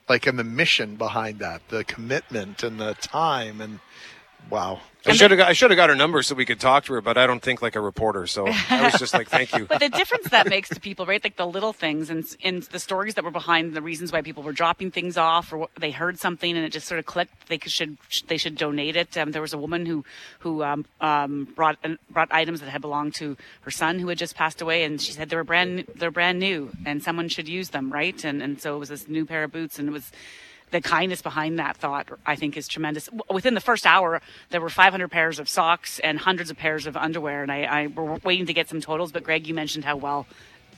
[0.09, 3.81] like and the mission behind that, the commitment and the time and
[4.49, 4.81] wow.
[5.07, 6.93] I should have got I should have got her number so we could talk to
[6.93, 8.27] her, but I don't think like a reporter.
[8.27, 9.65] So I was just like, thank you.
[9.65, 11.23] But the difference that makes to people, right?
[11.23, 14.43] Like the little things and and the stories that were behind the reasons why people
[14.43, 17.49] were dropping things off, or they heard something and it just sort of clicked.
[17.49, 17.97] They should
[18.29, 19.17] they should donate it.
[19.17, 20.05] Um, there was a woman who
[20.41, 21.79] who um, um, brought
[22.11, 25.13] brought items that had belonged to her son who had just passed away, and she
[25.13, 28.23] said they were brand they're brand new and someone should use them, right?
[28.25, 30.13] And and so it was this new pair of boots, and it was
[30.71, 33.09] the kindness behind that thought, I think, is tremendous.
[33.33, 36.97] Within the first hour, there were 500 pairs of socks and hundreds of pairs of
[36.97, 39.11] underwear, and I, I were waiting to get some totals.
[39.13, 40.27] But Greg, you mentioned how well,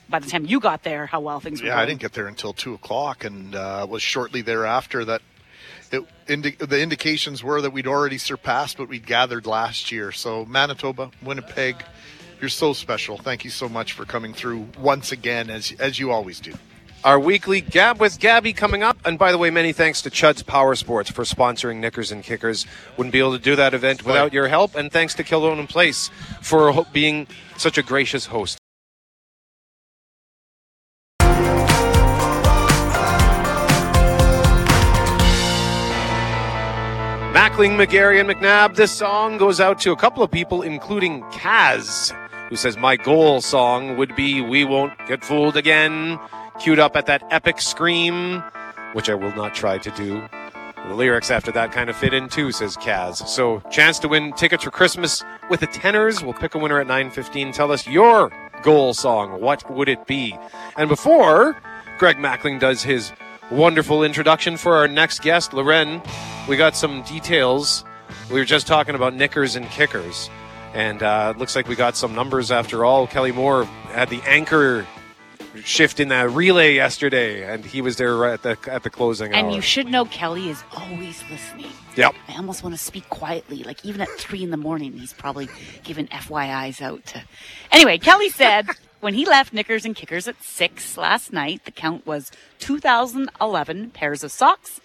[0.09, 1.83] by the time you got there, how well things were Yeah, going.
[1.83, 5.21] I didn't get there until two o'clock, and uh, it was shortly thereafter that
[5.91, 10.11] it, indi- the indications were that we'd already surpassed what we'd gathered last year.
[10.11, 11.75] So Manitoba, Winnipeg,
[12.41, 13.17] you're so special.
[13.17, 16.53] Thank you so much for coming through once again, as as you always do.
[17.03, 18.97] Our weekly Gab with Gabby coming up.
[19.03, 22.65] And by the way, many thanks to Chud's Power Sports for sponsoring Knickers and Kickers.
[22.95, 24.75] Wouldn't be able to do that event without your help.
[24.75, 26.09] And thanks to Kildonan Place
[26.41, 27.27] for being
[27.57, 28.57] such a gracious host.
[37.33, 38.75] Mackling, McGarry, and McNabb.
[38.75, 42.15] This song goes out to a couple of people, including Kaz,
[42.47, 46.17] who says, My goal song would be We Won't Get Fooled Again,
[46.63, 48.41] queued up at that epic scream,
[48.93, 50.23] which I will not try to do.
[50.87, 53.27] The lyrics after that kind of fit in too, says Kaz.
[53.27, 56.23] So, chance to win tickets for Christmas with the tenors.
[56.23, 57.53] We'll pick a winner at 9.15.
[57.53, 59.41] Tell us your goal song.
[59.41, 60.37] What would it be?
[60.77, 61.57] And before
[61.97, 63.11] Greg Mackling does his
[63.51, 66.01] wonderful introduction for our next guest, Loren,
[66.47, 67.83] we got some details.
[68.31, 70.29] We were just talking about knickers and kickers.
[70.73, 73.05] And uh, it looks like we got some numbers after all.
[73.05, 74.87] Kelly Moore had the anchor
[75.63, 79.47] shift in that relay yesterday, and he was there at the at the closing And
[79.47, 79.55] hour.
[79.55, 81.71] you should know Kelly is always listening.
[81.95, 82.15] Yep.
[82.27, 83.63] I almost want to speak quietly.
[83.63, 85.47] Like even at three in the morning, he's probably
[85.83, 87.21] giving FYIs out to.
[87.71, 88.67] Anyway, Kelly said
[88.99, 94.23] when he left Knickers and Kickers at six last night, the count was 2,011 pairs
[94.23, 94.81] of socks,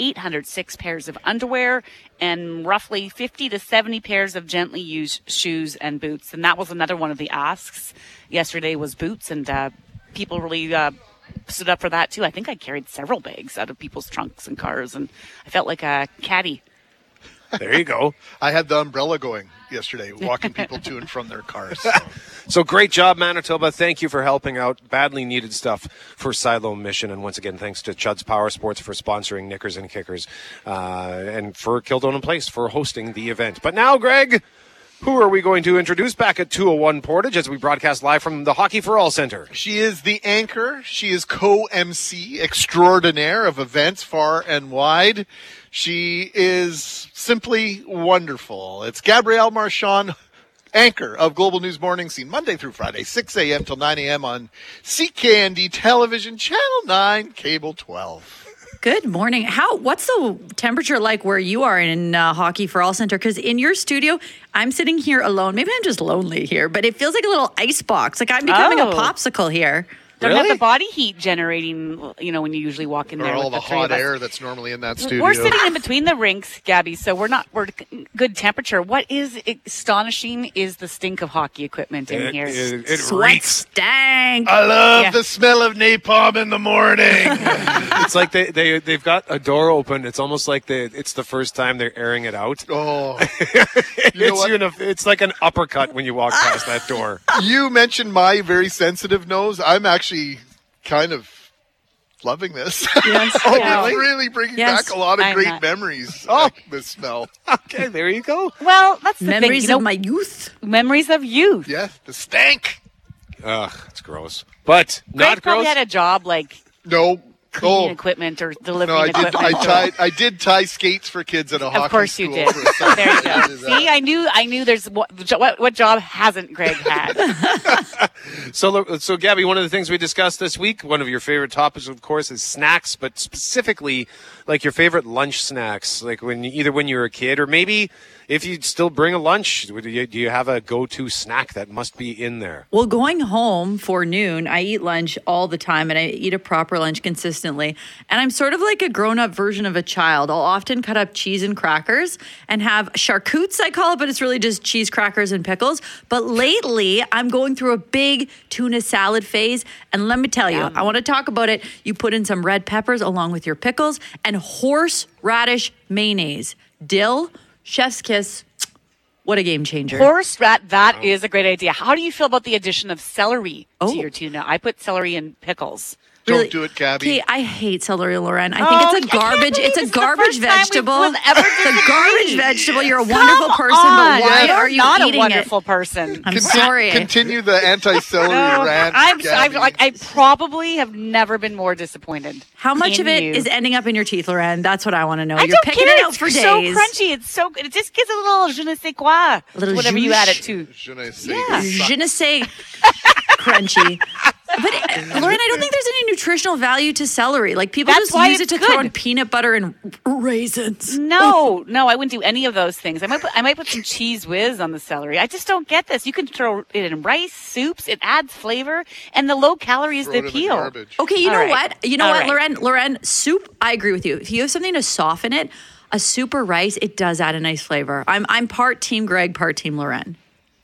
[0.00, 1.82] 806 pairs of underwear,
[2.20, 6.32] and roughly 50 to 70 pairs of gently used shoes and boots.
[6.34, 7.94] And that was another one of the asks.
[8.28, 9.70] Yesterday was boots, and uh,
[10.14, 10.74] people really.
[10.74, 10.92] Uh,
[11.46, 12.24] stood up for that too.
[12.24, 15.08] I think I carried several bags out of people's trunks and cars, and
[15.46, 16.62] I felt like a caddy.
[17.58, 18.14] There you go.
[18.42, 21.86] I had the umbrella going yesterday, walking people to and from their cars.
[22.48, 23.70] So great job, Manitoba.
[23.70, 24.80] Thank you for helping out.
[24.88, 25.82] Badly needed stuff
[26.16, 27.10] for Siloam Mission.
[27.10, 30.26] And once again, thanks to Chud's Power Sports for sponsoring Knickers and Kickers
[30.64, 33.60] uh, and for Kildonan Place for hosting the event.
[33.60, 34.42] But now, Greg,
[35.02, 38.44] who are we going to introduce back at 201 Portage as we broadcast live from
[38.44, 39.48] the Hockey for All Center?
[39.52, 40.82] She is the anchor.
[40.84, 45.26] She is co-MC extraordinaire of events far and wide.
[45.70, 48.82] She is simply wonderful.
[48.82, 50.16] It's Gabrielle Marchand,
[50.74, 53.64] anchor of Global News Morning seen, Monday through Friday, 6 a.m.
[53.64, 54.24] till 9 a.m.
[54.24, 54.50] on
[54.82, 58.37] CKND Television, Channel 9, Cable 12.
[58.80, 59.42] Good morning.
[59.42, 59.76] How?
[59.78, 63.18] What's the temperature like where you are in uh, Hockey for All Center?
[63.18, 64.20] Because in your studio,
[64.54, 65.56] I'm sitting here alone.
[65.56, 68.20] Maybe I'm just lonely here, but it feels like a little ice box.
[68.20, 68.90] Like I'm becoming Oh.
[68.90, 69.84] a popsicle here.
[70.20, 73.34] Don't have the body heat generating, you know, when you usually walk in Or there.
[73.34, 75.22] all with the the, hot air that's normally in that studio.
[75.22, 77.66] We're sitting in between the rinks, Gabby, so we're not we're
[78.16, 78.82] good temperature.
[78.82, 79.40] What is
[79.78, 82.46] astonishing is the stink of hockey equipment in It- here.
[82.46, 83.50] it- it Sweat reeks.
[83.70, 84.48] stank.
[84.48, 85.10] I love Yeah.
[85.10, 87.06] the smell of napalm in the morning.
[88.02, 90.04] it's like they, they, they've got a door open.
[90.04, 92.64] It's almost like they, it's the first time they're airing it out.
[92.70, 93.16] Oh.
[93.20, 94.14] it's,
[94.48, 97.20] you know, it's like an uppercut when you walk past that door.
[97.42, 99.60] you mentioned my very sensitive nose.
[99.60, 100.07] I'm actually
[100.84, 101.28] kind of
[102.24, 102.86] loving this.
[103.06, 103.38] Yes.
[103.46, 103.86] oh, Yeah.
[103.86, 104.84] it's really bringing Yes.
[104.86, 106.26] back a lot of I'm great not- memories.
[106.28, 107.28] Oh, the smell.
[107.48, 108.50] Okay, there you go.
[108.60, 109.40] Well, that's the thing.
[109.40, 110.50] Memories you know, of my youth.
[110.62, 111.68] memories of youth.
[111.68, 112.80] Yeah, the stank.
[113.44, 114.44] Ugh, it's gross.
[114.64, 115.74] But Greg not probably gross.
[115.76, 117.22] had a job like No.
[117.58, 117.92] Cleaning Oh.
[117.92, 119.34] equipment or No, delivering I did.
[119.36, 119.92] I or- tied.
[119.98, 122.48] I did tie skates for kids at a hockey Of course you did.
[122.50, 122.96] for a summer.
[122.96, 123.56] There you go.
[123.78, 124.64] See, I knew, I knew.
[124.64, 127.14] There's what, what, what job hasn't Greg had?
[128.52, 131.52] So, so Gabby, one of the things we discussed this week, one of your favorite
[131.52, 134.08] topics, of course, is snacks, but specifically
[134.46, 137.90] like your favorite lunch snacks, like when either when you were a kid or maybe
[138.28, 141.70] if you still bring a lunch, do you, do you have a go-to snack that
[141.70, 142.66] must be in there?
[142.70, 146.38] Well, going home for noon, I eat lunch all the time and I eat a
[146.38, 147.74] proper lunch consistently.
[148.10, 150.30] And I'm sort of like a grown up version of a child.
[150.30, 152.18] I'll often cut up cheese and crackers
[152.48, 155.80] and have charcutes, I call it, but it's really just cheese, crackers, and pickles.
[156.10, 159.64] But lately, I'm going through a big tuna salad phase.
[159.90, 161.64] And let me tell you, I want to talk about it.
[161.82, 166.56] You put in some red peppers along with your pickles and horseradish mayonnaise,
[166.86, 167.30] dill,
[167.68, 168.44] chef's kiss.
[169.24, 169.98] What a game changer.
[169.98, 171.72] Horse rat, That is a great idea.
[171.72, 173.92] How do you feel about the addition of celery Oh.
[173.92, 174.42] to your tuna?
[174.46, 175.98] I put celery in pickles.
[176.28, 177.06] Don't do it, Gabby.
[177.20, 178.52] Okay, I hate celery, Lauren.
[178.54, 179.58] I Oh, think I it's a garbage.
[179.58, 180.98] It's a this is the garbage first time we vegetable.
[180.98, 182.82] will ever It's a garbage vegetable.
[182.82, 184.20] You're a Come wonderful person, on.
[184.20, 185.64] but why You're are you not eating a wonderful it?
[185.64, 186.22] person?
[186.24, 186.90] I'm sorry.
[186.90, 188.94] Continue the anti-celery No, rant.
[188.96, 192.44] I'm, I'm like I probably have never been more disappointed.
[192.54, 193.32] How much in of it you.
[193.32, 194.62] is ending up in your teeth, Lauren?
[194.62, 195.36] That's what I want to know.
[195.36, 195.96] I You're don't picking care.
[195.96, 197.12] it out it's for so crunchy.
[197.12, 197.66] It's so good.
[197.66, 199.08] It just gives a little je ne sais quoi.
[199.08, 200.66] A little whatever you add it to.
[200.72, 201.60] Je ne sais Yeah.
[201.60, 202.42] Je ne sais
[203.38, 203.98] crunchy.
[204.48, 207.54] But uh, Lauren, I don't think there's any nutritional value to celery.
[207.54, 209.74] Like people That's just use it it's to throw in peanut butter and
[210.06, 210.98] raisins.
[210.98, 213.02] No, no, I wouldn't do any of those things.
[213.02, 215.18] I might put, I might put some cheese whiz on the celery.
[215.18, 216.06] I just don't get this.
[216.06, 217.88] You can throw it in rice, soups.
[217.88, 220.72] It adds flavor, and the low calories the it in the appeal.
[220.98, 221.50] Okay, you All know right.
[221.50, 221.84] what?
[221.84, 222.28] You know All what, right.
[222.28, 222.54] Lauren?
[222.54, 223.54] Lauren, soup.
[223.60, 224.16] I agree with you.
[224.16, 225.50] If you have something to soften it,
[225.92, 228.02] a soup or rice, it does add a nice flavor.
[228.06, 230.16] I'm I'm part Team Greg, part Team Lauren.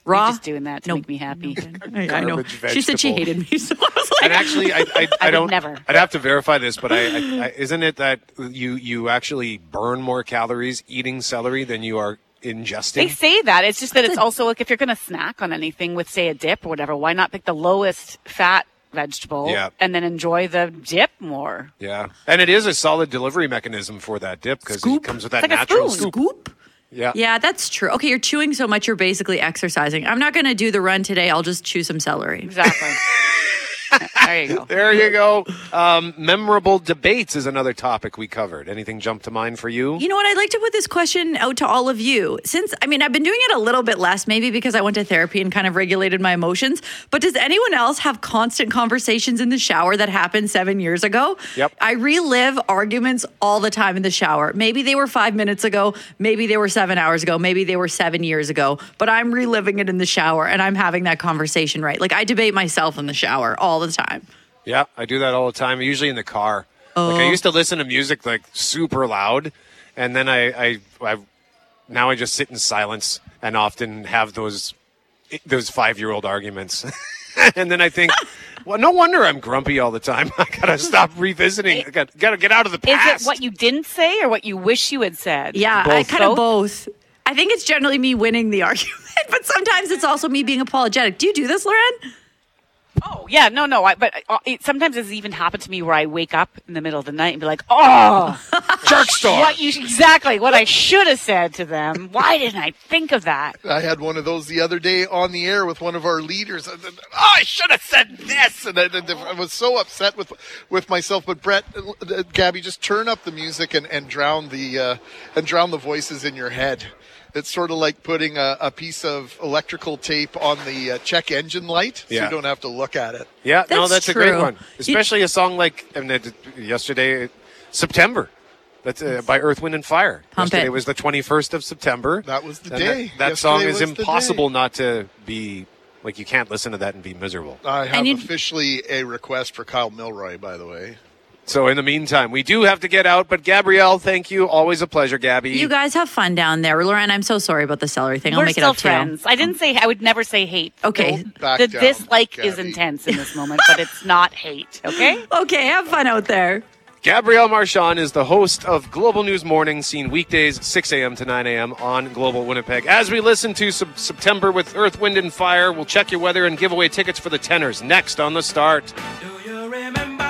[0.07, 0.95] You're just doing that to No.
[0.97, 1.57] make me happy.
[1.95, 2.37] I, I know.
[2.37, 4.87] Garbage She said she hated me, so I was like, And actually, I, I,
[5.21, 5.51] I, I don't.
[5.51, 5.79] never.
[5.89, 9.59] I'd have to verify this, but I, I, I, isn't it that you you actually
[9.59, 12.95] burn more calories eating celery than you are ingesting?
[12.95, 13.65] They say that.
[13.65, 16.29] It's just that it's also like if you're going to snack on anything with, say,
[16.29, 19.71] a dip or whatever, why not pick the lowest fat vegetable Yeah.
[19.81, 21.73] and then enjoy the dip more?
[21.81, 25.33] yeah, and it is a solid delivery mechanism for that dip because it comes with
[25.33, 26.11] that It's like a natural spoon.
[26.13, 26.49] scoop.
[26.49, 26.59] Scoop.
[26.95, 27.13] Yeah.
[27.15, 27.91] Yeah, that's true.
[27.91, 30.07] Okay, you're chewing so much, you're basically exercising.
[30.07, 31.29] I'm not going to do the run today.
[31.31, 32.43] I'll just chew some celery.
[32.43, 32.89] Exactly.
[34.25, 34.65] there you go.
[34.75, 35.47] There you go.
[35.73, 38.69] Um, memorable debates is another topic we covered.
[38.69, 39.99] Anything jump to mind for you?
[39.99, 40.27] You know what?
[40.27, 42.39] I'd like to put this question out to all of you.
[42.45, 44.95] Since, I mean, I've been doing it a little bit less, maybe because I went
[44.97, 46.83] to therapy and kind of regulated my emotions.
[47.11, 51.39] But does anyone else have constant conversations in the shower that happened seven years ago?
[51.57, 51.73] Yep.
[51.81, 54.53] I relive arguments all the time in the shower.
[54.55, 55.95] Maybe they were five minutes ago.
[56.19, 57.39] Maybe they were seven hours ago.
[57.39, 58.79] Maybe they were seven years ago.
[58.99, 62.01] But I'm reliving it in the shower and I'm having that conversation, right?
[62.01, 64.27] Like I debate myself in the shower all the time.
[64.65, 65.81] Yeah, I do that all the time.
[65.83, 66.67] Usually in the car.
[66.97, 67.31] Like I Oh.
[67.31, 69.53] used to listen to music like super loud,
[69.97, 71.17] and then I, I, I
[71.89, 74.75] now I just sit in silence and often have those
[75.45, 76.85] those five year old arguments.
[77.57, 78.13] and then I think,
[78.65, 80.31] well, no wonder I'm grumpy all the time.
[80.39, 81.85] I gotta stop revisiting.
[81.85, 83.17] I gotta, gotta get out of the past.
[83.17, 85.57] Is it what you didn't say or what you wish you had said?
[85.57, 86.89] Yeah, I kind of both.
[87.27, 91.19] I think it's generally me winning the argument, but sometimes it's also me being apologetic.
[91.19, 92.15] Do you do this, Lauren?
[93.07, 93.85] Oh yeah, no, no.
[93.85, 96.75] I, but uh, it, sometimes it's even happened to me where I wake up in
[96.75, 98.41] the middle of the night and be like, "Oh,
[98.87, 99.39] Jerk store.
[99.41, 102.09] what you exactly what I should have said to them.
[102.13, 105.33] Why didn't I think of that?" I had one of those the other day on
[105.33, 106.67] the air with one of our leaders.
[106.69, 110.33] I Oh, I should have said this, and I, I was so upset with
[110.71, 111.27] with myself.
[111.27, 114.97] But Brett, uh, Gabby, just turn up the music and, and drown the uh,
[115.37, 116.87] and drown the voices in your head.
[117.35, 121.31] It's sort of like putting a, a piece of electrical tape on the uh, check
[121.33, 122.25] engine light, so Yeah.
[122.25, 123.27] you don't have to look at it.
[123.43, 124.41] Yeah, no, That's that's a great true.
[124.43, 124.55] one.
[124.55, 126.21] You- Especially a song like I mean,
[126.57, 127.29] yesterday,
[127.73, 128.31] September.
[128.85, 130.23] That's uh, by Earth, Wind, and Fire.
[130.33, 130.73] Pump yesterday it.
[130.73, 132.23] was the 21st of September.
[132.27, 133.05] That was the And day.
[133.19, 135.67] That, that song is impossible not to be
[136.03, 137.59] like you can't listen to that and be miserable.
[137.65, 140.99] I have officially a request for Kyle Milroy, by the way.
[141.47, 143.29] So in the meantime, we do have to get out.
[143.29, 144.49] But Gabrielle, thank you.
[144.49, 145.51] Always a pleasure, Gabby.
[145.51, 146.83] You guys have fun down there.
[146.85, 148.33] Lauren, I'm so sorry about the celery thing.
[148.33, 148.95] I'll We're make it still up to you.
[148.95, 149.23] friends.
[149.27, 150.73] I didn't say I would never say hate.
[150.83, 151.23] Okay.
[151.23, 154.81] The- Back the down, dislike is intense in this moment, but it's not hate.
[154.85, 155.23] Okay.
[155.33, 156.63] Okay, have fun out there.
[157.03, 161.15] Gabrielle Marchand is the host of Global News Morning, seen weekdays 6 a.m.
[161.17, 161.75] to 9 a.m.
[161.75, 162.87] on Global Winnipeg.
[162.87, 166.47] As we listen to Sep- September with Earth, Wind, and Fire, we'll check your weather
[166.47, 168.95] and give away tickets for the tenors next on the start.
[169.21, 170.24] Do you remember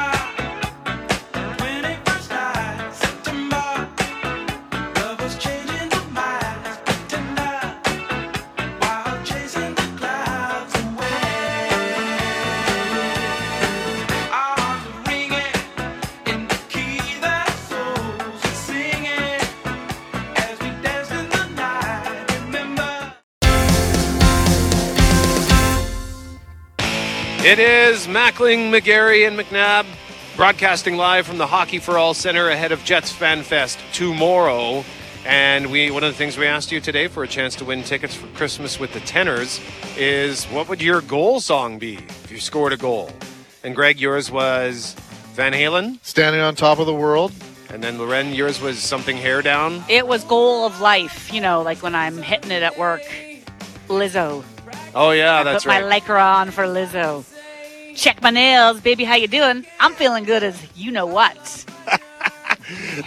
[28.15, 29.85] Mackling, McGarry, and McNabb
[30.37, 34.85] broadcasting live from the Hockey for All Center ahead of Jets Fan Fest tomorrow.
[35.27, 37.83] And we one of the things we asked you today for a chance to win
[37.83, 39.61] tickets for Christmas with the Tenors
[39.97, 43.11] is what would your goal song be if you scored a goal?
[43.65, 44.95] And Greg, yours was
[45.33, 45.99] Van Halen.
[46.05, 47.33] Standing on top of the world.
[47.69, 49.83] And then Loren, yours was something hair down.
[49.89, 53.03] It was goal of life, you know, like when I'm hitting it at work.
[53.89, 54.45] Lizzo.
[54.95, 55.85] Oh yeah, I that's put right.
[55.85, 57.25] my lycra on for Lizzo.
[57.95, 59.05] Check my nails, baby.
[59.05, 59.65] How you doing?
[59.81, 61.65] I'm feeling good as you know what.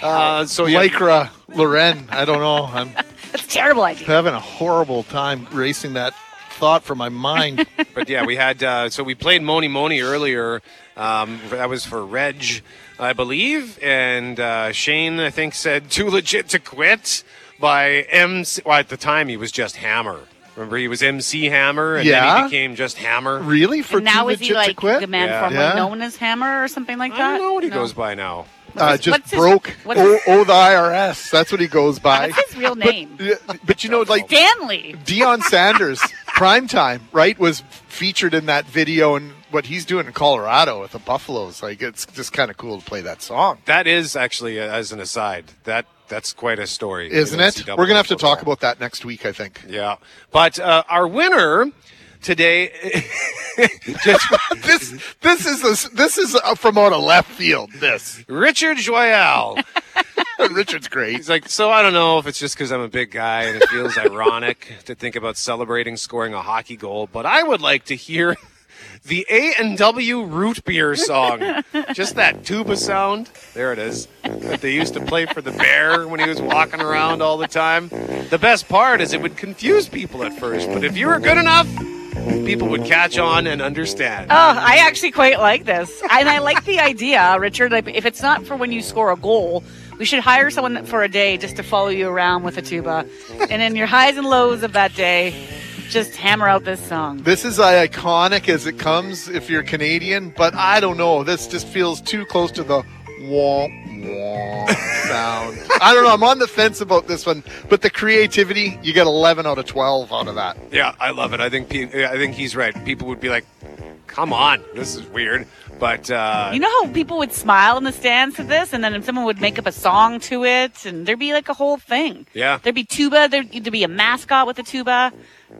[0.03, 2.07] Uh, so yeah, Lycra, Loren.
[2.11, 2.65] I don't know.
[2.65, 2.91] I'm
[3.31, 4.05] That's a terrible idea.
[4.05, 6.13] having a horrible time racing that
[6.51, 7.65] thought from my mind.
[7.95, 10.61] but yeah, we had uh, so we played Mony Mony earlier.
[10.95, 12.61] Um, that was for Reg,
[12.99, 17.23] I believe, and uh, Shane I think said "Too legit to quit"
[17.59, 18.61] by MC.
[18.63, 20.21] Well, at the time he was just Hammer.
[20.57, 23.37] Remember, he was MC Hammer, and then he became just Hammer.
[23.39, 23.83] really?
[23.83, 25.01] For And now Too is he like quit?
[25.01, 25.39] the man Yeah.
[25.41, 25.73] formerly Yeah.
[25.75, 27.21] known as Hammer or something like that?
[27.21, 27.37] I that?
[27.37, 27.75] don't know what he No.
[27.75, 28.47] goes by now.
[28.75, 29.75] uh, What's- just what's his- broke.
[29.87, 31.31] oh, his- oh, the IRS.
[31.31, 32.27] That's what he goes by.
[32.29, 33.17] What's his real name?
[33.47, 34.95] But, but you know, like Stanley.
[35.03, 40.81] Deion Sanders, primetime, right, was featured in that video and what he's doing in Colorado
[40.81, 41.63] with the Buffaloes.
[41.63, 44.91] Like, it's just kind of cool to play that song, That is actually, uh, as
[44.91, 47.67] an aside, that that's quite a story, isn't it?
[47.67, 48.35] We're going to have to football.
[48.35, 49.61] talk about that next week, I think.
[49.67, 49.97] Yeah,
[50.31, 51.71] but uh, our winner
[52.21, 52.71] today.
[54.03, 54.25] just
[54.63, 57.71] this this is a, this is uh from out of left field.
[57.73, 59.57] This Richard Joyal.
[60.51, 61.15] Richard's great.
[61.15, 63.61] He's like, so I don't know if it's just because I'm a big guy and
[63.61, 67.85] it feels ironic to think about celebrating scoring a hockey goal, but I would like
[67.85, 68.37] to hear
[69.07, 71.63] the A and W root beer song.
[71.93, 73.29] just that tuba sound.
[73.53, 74.07] There it is.
[74.23, 77.47] That they used to play for the bear when he was walking around all the
[77.47, 77.87] time.
[77.87, 81.37] The best part is it would confuse people at first, but if you were good
[81.37, 81.67] enough,
[82.45, 84.31] people would catch on and understand.
[84.31, 86.01] Oh, I actually quite like this.
[86.09, 87.71] And I like the idea, Richard.
[87.71, 89.63] Like, if it's not for when you score a goal,
[89.97, 93.05] we should hire someone for a day just to follow you around with a tuba.
[93.49, 95.33] And in your highs and lows of that day,
[95.89, 97.17] just hammer out this song.
[97.23, 101.23] This is as iconic as it comes if you're Canadian, but I don't know.
[101.23, 102.83] This just feels too close to the
[103.21, 104.69] womp womp
[105.07, 105.57] sound.
[105.81, 106.13] I don't know.
[106.13, 109.65] I'm on the fence about this one, but the creativity, you get 11 out of
[109.65, 110.57] 12 out of that.
[110.71, 111.39] Yeah, I love it.
[111.39, 112.73] I think pe- I think he's right.
[112.85, 113.45] People would be like,
[114.07, 115.47] "Come on, this is weird,"
[115.79, 119.01] but uh, You know how people would smile in the stands to this, and then
[119.03, 122.25] someone would make up a song to it, and there'd be like a whole thing.
[122.33, 122.59] Yeah.
[122.61, 125.11] There'd be tuba, there'd, there'd be a mascot with a tuba.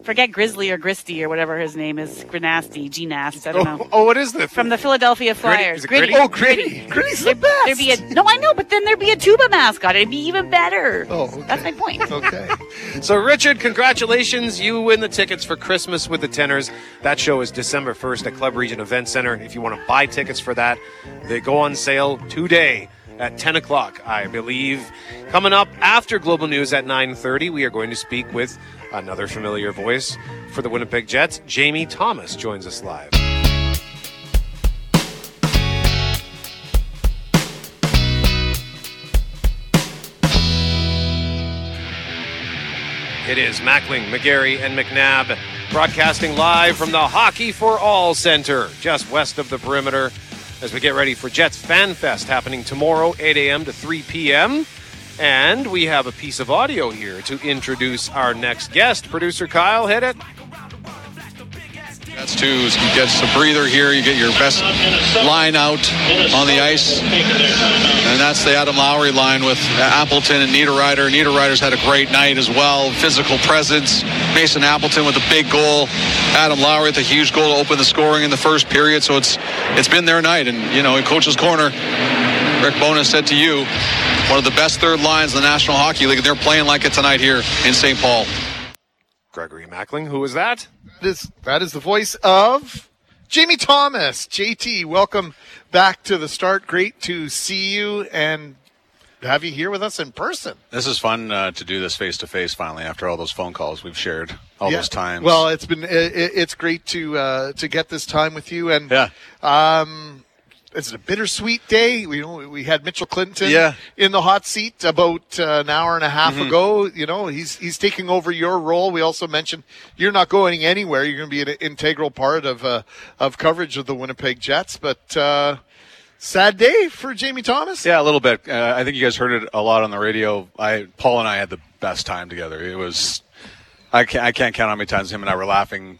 [0.04, 2.26] Forget Grizzly or Gristy or whatever his name is.
[2.26, 3.84] Grinasty, Gnast, I don't oh, know.
[3.84, 4.52] oh, oh, what is this?
[4.52, 5.80] From the Philadelphia Flyers.
[5.80, 6.14] is it Gritty?
[6.14, 6.86] Oh, Gritty.
[6.88, 7.66] Gritty's the best.
[7.66, 9.96] There'd be a no, I know, but then there'd be a tuba mascot.
[9.96, 11.08] It'd be even better.
[11.10, 11.42] Oh, okay.
[11.44, 12.12] That's my point.
[12.12, 12.50] Okay.
[13.02, 14.60] So, Richard, congratulations.
[14.60, 16.70] You win the tickets for Christmas with the Tenors.
[17.04, 19.36] That show is December 1st at Club Regent Event Center.
[19.36, 20.78] If you want to buy tickets for that,
[21.26, 24.92] they go on sale today at 10 o'clock, I believe.
[25.30, 28.58] Coming up after Global News at 9.30, we are going to speak with
[28.92, 30.18] another familiar voice
[30.52, 31.42] for the Winnipeg Jets.
[31.46, 33.10] Jamie Thomas joins us live.
[43.30, 45.38] It is Mackling, McGarry, and McNabb
[45.70, 50.12] broadcasting live from the Hockey for All Center, just west of the perimeter,
[50.62, 53.66] as we get ready for Jets Fan Fest happening tomorrow, 8 a.m.
[53.66, 54.66] to 3 p.m.
[55.20, 59.09] And we have a piece of audio here to introduce our next guest.
[59.09, 60.15] Producer Kyle, hit it.
[62.15, 62.47] That's two.
[62.47, 63.93] You get a breather here.
[63.93, 64.61] You get your best
[65.24, 65.80] line out
[66.34, 66.99] on the ice.
[66.99, 71.09] And that's the Adam Lowry line with Appleton and Niederreiter.
[71.11, 72.91] Niederreiter's had a great night as well.
[72.93, 74.03] Physical presence.
[74.34, 75.88] Mason Appleton with a big goal.
[76.34, 79.03] Adam Lowry with a huge goal to open the scoring in the first period.
[79.03, 79.38] So it's
[79.78, 80.47] it's been their night.
[80.47, 81.70] And, you know, in Coach's Corner,
[82.64, 83.66] Rick Bowness said to you,
[84.30, 86.18] one of the best third lines in the National Hockey League.
[86.18, 87.97] And they're playing like it tonight here in St.
[87.99, 88.26] Paul.
[89.32, 90.68] Gregory Mackling, who is that?
[91.01, 92.89] That is, that is the voice of
[93.30, 94.26] Jamie Thomas.
[94.28, 95.34] JT, welcome
[95.72, 96.66] back to the start.
[96.68, 98.55] Great to see you and
[99.22, 100.58] have you here with us in person.
[100.72, 103.53] This is fun uh, to do this face to face finally after all those phone
[103.53, 104.78] calls we've shared all Yeah.
[104.78, 105.24] those times.
[105.24, 108.72] Well, it's been it, it- it's great to uh, to get this time with you
[108.72, 109.10] and Yeah.
[109.41, 110.24] Um,
[110.76, 112.05] it's a bittersweet day.
[112.05, 113.74] We we had Mitchell Clinton Yeah.
[113.95, 116.47] in the hot seat about uh, an hour and a half Mhm.
[116.47, 116.86] ago.
[116.86, 118.91] You know, he's he's taking over your role.
[118.91, 119.63] We also mentioned
[119.95, 121.03] you're not going anywhere.
[121.05, 122.84] You're going to be an integral part of uh,
[123.20, 124.78] of coverage of the Winnipeg Jets.
[124.78, 125.57] But uh,
[126.20, 127.86] sad day for Jamie Thomas.
[127.86, 128.41] yeah, a little bit.
[128.47, 130.47] Uh, I think you guys heard it a lot on the radio.
[130.59, 132.61] I Paul and I had the best time together.
[132.61, 133.22] It was
[133.93, 135.99] I can't I can't count how many times him and I were laughing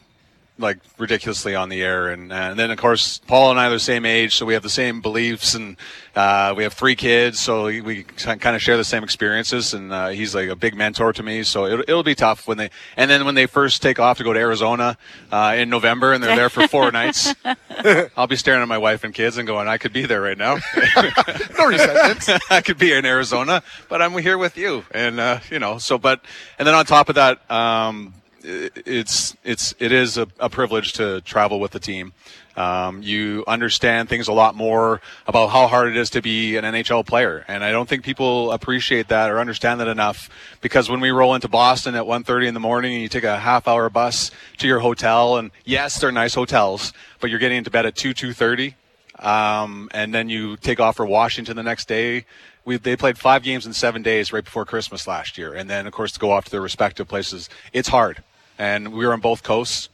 [0.60, 3.80] like ridiculously on the air, and, and then of course Paul and I are the
[3.80, 5.78] same age, so we have the same beliefs, and
[6.16, 9.93] uh, we have three kids, so we, we kind of share the same experiences, and
[9.93, 11.43] uh, he's like a big mentor to me.
[11.43, 14.24] So it, it'll be tough when they, and then when they first take off to
[14.24, 14.97] go to Arizona
[15.32, 17.36] uh, in November, and they're there for four nights,
[18.18, 20.38] I'll be staring at my wife and kids and going, I could be there right
[20.38, 20.58] now.
[21.58, 22.41] no resentment.
[22.49, 25.78] I could be in Arizona, but I'm here with you, and uh, you know.
[25.78, 26.22] So, but
[26.58, 28.16] and then on top of that, um, i-
[28.48, 32.14] it's it's it is a, a privilege to travel with the team.
[32.56, 36.64] Um, you understand things a lot more about how hard it is to be an
[36.64, 40.30] NHL player, and I don't think people appreciate that or understand that enough.
[40.62, 43.38] Because when we roll into Boston at 1:30 in the morning, and you take a
[43.38, 47.86] half-hour bus to your hotel, and yes, they're nice hotels, but you're getting into bed
[47.86, 48.76] at two two thirty
[49.20, 52.26] um, and then you take off for Washington the next day.
[52.66, 55.88] We, they played five games in seven days right before Christmas last year, and then
[55.88, 57.50] of course to go off to their respective places.
[57.74, 58.24] It's hard,
[58.58, 59.89] and we were on both coasts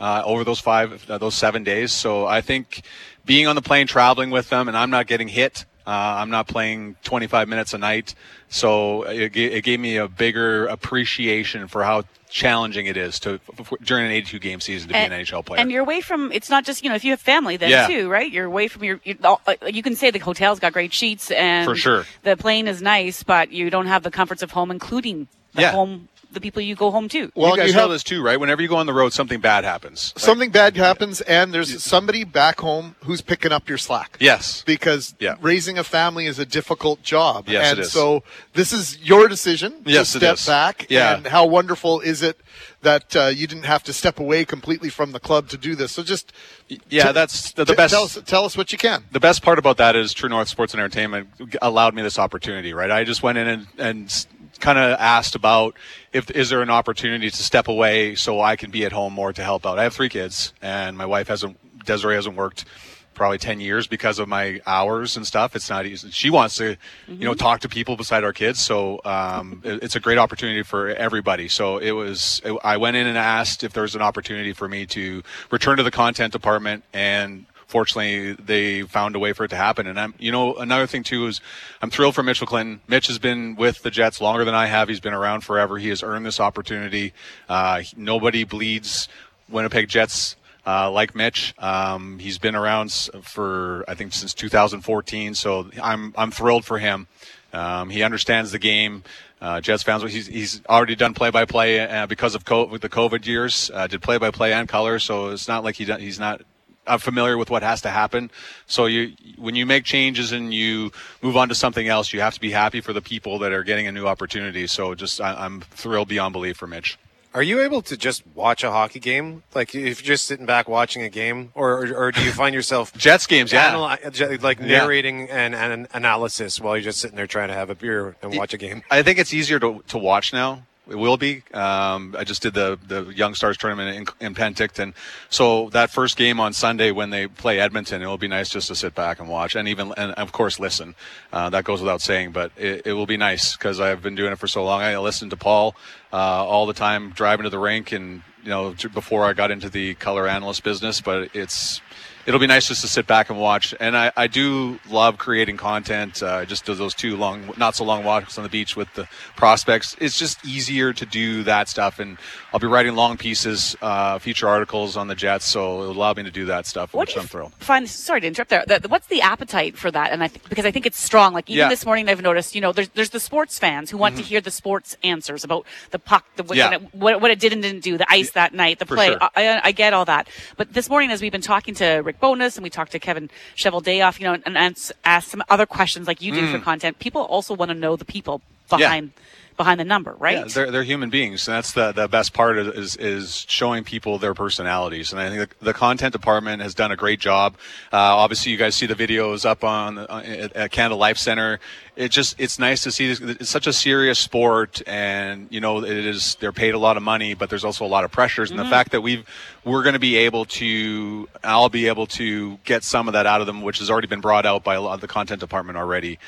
[0.00, 1.92] uh, over those five, uh, those seven days.
[1.92, 2.82] So I think
[3.24, 5.64] being on the plane, traveling with them, and I'm not getting hit.
[5.86, 5.90] Uh,
[6.20, 8.16] I'm not playing 25 minutes a night,
[8.48, 13.34] so it, ga- it gave me a bigger appreciation for how challenging it is to
[13.34, 15.60] f- f- during an 82 game season to be an NHL player.
[15.60, 16.32] And you're away from.
[16.32, 17.86] It's not just you know if you have family then Yeah.
[17.86, 18.28] too, right?
[18.30, 19.00] You're away from your.
[19.04, 22.04] You, all- you can say the hotel's got great sheets and For sure.
[22.24, 25.70] the plane is nice, but you don't have the comforts of home, including the Yeah.
[25.70, 27.30] home, the people you go home to.
[27.34, 28.38] Well, you guys know this too, right?
[28.38, 30.12] Whenever you go on the road, something bad happens.
[30.16, 34.16] Something bad happens, and there's somebody back home who's picking up your slack.
[34.20, 34.62] Yes.
[34.66, 35.36] Because Yeah.
[35.40, 37.48] raising a family is a difficult job.
[37.48, 37.92] Yes, and it is.
[37.92, 38.22] so
[38.54, 40.46] this is your decision Yes, to step is.
[40.46, 40.86] back.
[40.90, 41.16] Yeah.
[41.16, 42.38] And how wonderful is it
[42.82, 45.92] that uh, you didn't have to step away completely from the club to do this?
[45.92, 46.32] So just
[46.68, 47.94] Yeah, t- that's the, the t- best.
[47.94, 49.04] Tell us, tell us what you can.
[49.12, 51.28] the best part about that is True North Sports and Entertainment
[51.62, 52.90] allowed me this opportunity, right?
[52.90, 54.26] I just went in and, and
[54.60, 55.74] kind of asked about
[56.12, 59.32] if is there an opportunity to step away so I can be at home more
[59.32, 59.78] to help out.
[59.78, 62.64] I have three kids, and my wife hasn't Desiree hasn't worked
[63.14, 65.56] probably 10 years because of my hours and stuff.
[65.56, 66.10] It's not easy.
[66.10, 66.76] She wants to
[67.08, 70.62] you know talk to people beside our kids so um, it- it's a great opportunity
[70.62, 71.48] for everybody.
[71.48, 74.84] So it was i went in and asked if there was an opportunity for me
[74.86, 79.56] to return to the content department and fortunately they found a way for it to
[79.56, 81.40] happen and i'm you know another thing too is
[81.82, 84.88] i'm thrilled for mitchell clinton mitch has been with the jets longer than i have
[84.88, 87.12] he's been around forever he has earned this opportunity
[87.48, 89.08] uh, nobody bleeds
[89.48, 90.36] winnipeg jets
[90.66, 91.54] uh, like Mitch.
[91.58, 92.90] Um, he's been around
[93.22, 97.06] for I think since 2014, so I'm I'm thrilled for him.
[97.52, 99.04] Um, he understands the game.
[99.40, 103.70] Uh, Jets fans, he's, he's already done play-by-play uh, because of COVID, the COVID years.
[103.72, 106.40] Uh, did play-by-play and color, so it's not like he he's not
[106.86, 108.30] uh, familiar with what has to happen.
[108.66, 112.34] So you when you make changes and you move on to something else, you have
[112.34, 114.66] to be happy for the people that are getting a new opportunity.
[114.66, 116.98] So just I, I'm thrilled beyond belief for Mitch.
[117.34, 119.42] Are you able to just watch a hockey game?
[119.54, 122.54] Like if you're just sitting back watching a game, or or, or do you find
[122.54, 123.52] yourself Jets games?
[123.52, 123.74] Yeah.
[123.74, 124.66] analy- like Yeah.
[124.78, 128.34] narrating and, and analysis while you're just sitting there trying to have a beer and
[128.38, 128.82] watch a game.
[128.90, 130.62] I think it's easier to, to watch now.
[130.88, 131.42] It will be.
[131.52, 134.94] Um, I just did the the Young Stars tournament in, in Penticton,
[135.28, 138.68] so that first game on Sunday when they play Edmonton, it will be nice just
[138.68, 140.94] to sit back and watch, and even and of course listen.
[141.32, 144.32] Uh, that goes without saying, but it, it will be nice because I've been doing
[144.32, 144.80] it for so long.
[144.80, 145.74] I listen to Paul
[146.12, 149.68] uh, all the time driving to the rink, and you know before I got into
[149.68, 151.80] the color analyst business, but it's
[152.26, 153.74] it'll be nice just to sit back and watch.
[153.78, 156.22] And I, I do love creating content.
[156.22, 159.08] Uh, just do those two long, not so long walks on the beach with the
[159.36, 159.96] prospects.
[160.00, 161.98] It's just easier to do that stuff.
[161.98, 162.18] And
[162.52, 165.46] I'll be writing long pieces, uh, feature articles on the Jets.
[165.46, 167.52] So it'll allow me to do that stuff, What which I'm thrilled.
[167.54, 168.64] Find sorry to interrupt there.
[168.66, 170.10] The, what's the appetite for that?
[170.12, 171.32] And I think because I think it's strong.
[171.32, 171.68] Like even Yeah.
[171.68, 172.54] this morning, I've noticed.
[172.54, 174.26] You know, there's there's the sports fans who want to Mhm.
[174.26, 176.78] hear the sports answers about the puck, the what, Yeah.
[176.92, 179.06] what, what it did and didn't do, the ice that night, the For play.
[179.08, 179.18] sure.
[179.22, 180.28] I, I, I get all that.
[180.56, 183.30] But this morning, as we've been talking to Rick Bowness and we talked to Kevin
[183.56, 186.62] Cheveldayoff, you know, and, and asked some other questions like you do for Mm.
[186.62, 189.12] content, people also want to know the people behind
[189.56, 190.38] behind the number, right?
[190.38, 193.84] Yeah, they're, they're human beings, and that's the, the best part is, is is showing
[193.84, 195.12] people their personalities.
[195.12, 197.56] And I think the, the content department has done a great job.
[197.92, 201.58] Uh, obviously, you guys see the videos up on uh, at, Canada Life Center.
[201.96, 203.20] It just it's nice to see this.
[203.20, 206.36] It's such a serious sport, and you know it is.
[206.40, 208.50] They're paid a lot of money, but there's also a lot of pressures.
[208.50, 208.64] And Mhm.
[208.64, 209.26] the fact that we've
[209.64, 213.40] we're going to be able to, I'll be able to get some of that out
[213.40, 215.76] of them, which has already been brought out by a lot of the content department
[215.76, 216.18] already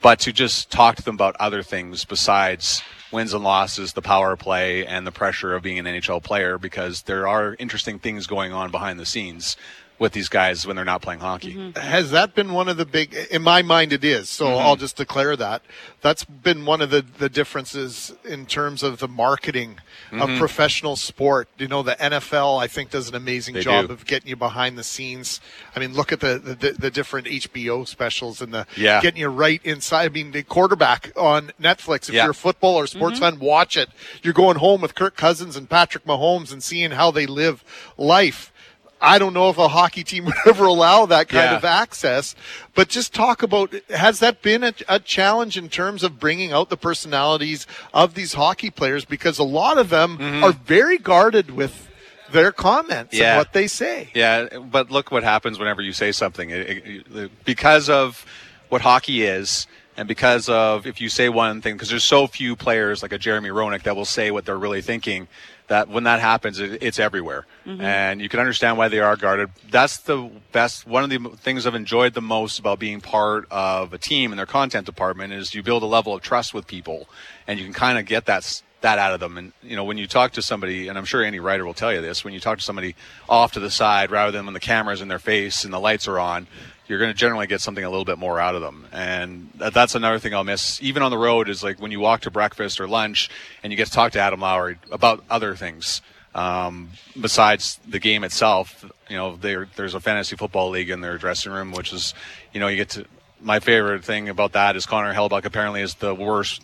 [0.00, 2.82] but to just talk to them about other things besides
[3.12, 7.02] wins and losses, the power play, and the pressure of being an NHL player, because
[7.02, 9.56] there are interesting things going on behind the scenes.
[9.98, 11.54] With these guys when they're not playing hockey.
[11.54, 11.80] Mm-hmm.
[11.80, 13.14] Has that been one of the big?
[13.30, 14.28] In my mind, it is.
[14.28, 14.60] So Mhm.
[14.60, 15.62] I'll just declare that
[16.00, 19.78] that's been one of the the differences in terms of the marketing
[20.12, 20.38] of Mhm.
[20.38, 21.48] professional sport.
[21.58, 23.92] You know, the NFL I think does an amazing They job do.
[23.92, 25.40] of getting you behind the scenes.
[25.74, 29.00] I mean, look at the the, the different HBO specials and the Yeah.
[29.00, 30.04] getting you right inside.
[30.06, 32.08] I mean, the quarterback on Netflix.
[32.08, 32.22] If Yeah.
[32.24, 33.90] you're a football or sports fan, watch it.
[34.22, 37.64] You're going home with Kirk Cousins and Patrick Mahomes and seeing how they live
[37.96, 38.52] life.
[39.00, 41.56] I don't know if a hockey team would ever allow that kind Yeah.
[41.56, 42.34] of access,
[42.74, 46.68] but just talk about has that been a, a challenge in terms of bringing out
[46.70, 50.44] the personalities of these hockey players because a lot of them Mm-hmm.
[50.44, 51.88] are very guarded with
[52.32, 53.32] their comments Yeah.
[53.34, 54.10] and what they say.
[54.14, 56.50] Yeah, but look what happens whenever you say something.
[56.50, 58.26] It, it- it- because of
[58.68, 59.66] what hockey is,
[59.96, 63.18] and because of if you say one thing, because there's so few players like a
[63.18, 65.26] Jeremy Roenick that will say what they're really thinking.
[65.68, 67.80] That when that happens, it, it's everywhere, Mhm.
[67.82, 69.50] and you can understand why they are guarded.
[69.70, 70.86] That's the best.
[70.86, 74.38] One of the things I've enjoyed the most about being part of a team in
[74.38, 77.06] their content department is you build a level of trust with people,
[77.46, 79.36] and you can kind of get that that out of them.
[79.36, 81.92] And you know, when you talk to somebody, and I'm sure any writer will tell
[81.92, 82.94] you this, when you talk to somebody
[83.28, 86.06] off to the side rather than when the camera's in their face and the lights
[86.08, 86.46] are on,
[86.88, 88.86] you're going to generally get something a little bit more out of them.
[88.92, 92.22] And that's another thing I'll miss, even on the road, is like when you walk
[92.22, 93.28] to breakfast or lunch
[93.62, 96.00] and you get to talk to Adam Lowry about other things.
[96.34, 96.90] Um,
[97.20, 101.72] besides the game itself, you know, there's a fantasy football league in their dressing room,
[101.72, 102.14] which is,
[102.52, 103.06] you know, you get to.
[103.40, 106.60] My favorite thing about that is Connor Hellebuyck apparently is the worst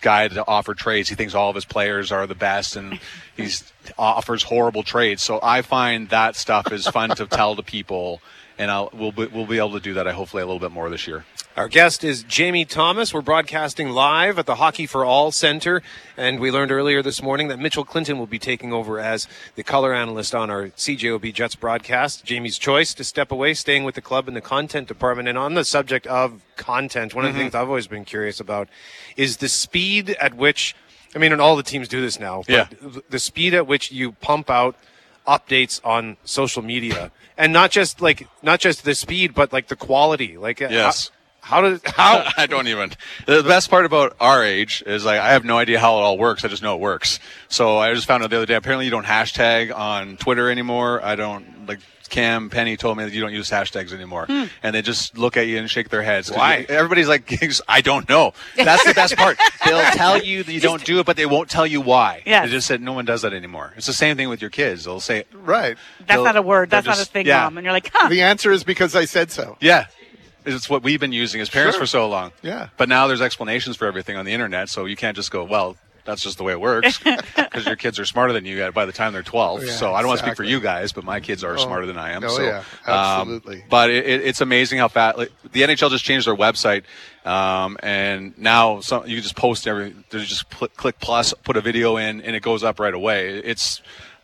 [0.00, 1.08] guy to offer trades.
[1.08, 2.98] He thinks all of his players are the best, and
[3.36, 3.48] he
[3.98, 5.22] offers horrible trades.
[5.22, 8.20] So I find that stuff is fun to tell to people,
[8.60, 10.06] and I'll, we'll be, we'll be able to do that.
[10.06, 11.24] I hopefully a little bit more this year.
[11.56, 13.12] Our guest is Jamie Thomas.
[13.14, 15.82] We're broadcasting live at the Hockey for All Center,
[16.16, 19.26] and we learned earlier this morning that Mitchell Clinton will be taking over as
[19.56, 22.22] the color analyst on our CJOB Jets broadcast.
[22.24, 25.26] Jamie's choice to step away, staying with the club in the content department.
[25.26, 27.42] And on the subject of content, one of the Mhm.
[27.44, 28.68] things I've always been curious about
[29.16, 30.76] is the speed at which,
[31.16, 32.90] I mean, and all the teams do this now, but Yeah.
[33.08, 34.76] the speed at which you pump out
[35.26, 39.76] updates on social media and not just like not just the speed but like the
[39.76, 41.10] quality like Yes.
[41.42, 42.92] How, how does how I don't even.
[43.26, 46.18] The best part about our age is like I have no idea how it all
[46.18, 46.44] works.
[46.44, 47.18] I just know it works.
[47.48, 48.54] So I just found out the other day.
[48.54, 51.02] Apparently, you don't hashtag on Twitter anymore.
[51.04, 51.80] I don't like.
[52.08, 54.46] Cam Penny told me that you don't use hashtags anymore, Hmm.
[54.64, 56.28] and they just look at you and shake their heads.
[56.28, 56.66] Why?
[56.68, 57.32] everybody's like,
[57.68, 59.38] "I don't know." That's the best part.
[59.64, 62.24] They'll tell you that you don't do it, but they won't tell you why.
[62.26, 62.44] Yeah.
[62.44, 63.74] They just said no one does that anymore.
[63.76, 64.82] It's the same thing with your kids.
[64.86, 66.70] They'll say, "Right." That's not a word.
[66.70, 67.44] That's they'll not a thing, yeah.
[67.44, 67.58] mom.
[67.58, 68.08] And you're like, huh?
[68.08, 69.56] The answer is because I said so.
[69.60, 69.86] Yeah.
[70.46, 71.82] It's what we've been using as parents Sure.
[71.82, 72.32] for so long.
[72.42, 72.68] Yeah.
[72.76, 75.76] But now there's explanations for everything on the internet, so you can't just go, well,
[76.06, 76.98] that's just the way it works
[77.36, 79.64] because your kids are smarter than you by the time they're 12.
[79.64, 81.56] Yeah, so I don't want to speak for you guys, but my kids are Oh.
[81.58, 82.24] smarter than I am.
[82.24, 82.58] Oh, so, yeah.
[82.86, 82.94] um,
[83.34, 83.64] Absolutely.
[83.68, 86.84] but it, it, it's amazing how fast like, the NHL just changed their website,
[87.26, 89.94] um, and now some, you can just post every.
[90.08, 93.36] There's just pl- click plus, put a video in, and it goes up right away.
[93.38, 93.82] It's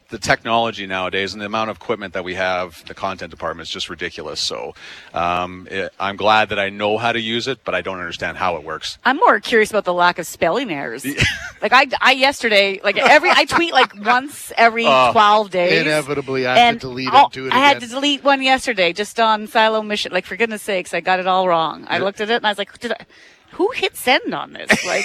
[0.08, 3.72] the technology nowadays and the amount of equipment that we have, the content department is
[3.72, 4.40] just ridiculous.
[4.40, 4.74] So
[5.14, 8.36] um, it, I'm glad that I know how to use it, but I don't understand
[8.36, 8.98] how it works.
[9.04, 11.04] I'm more curious about the lack of spelling errors.
[11.62, 15.82] like I, I yesterday, like every, I tweet like once every Oh, 12 days.
[15.82, 18.92] inevitably, I have to delete I'll- and do it I had to delete one yesterday
[18.92, 20.12] just on Siloam Mission.
[20.12, 21.84] Like for goodness sakes, I got it all wrong.
[21.88, 23.06] I looked at it and I was like, did I,
[23.56, 24.70] who hit send on this?
[24.84, 25.04] Like,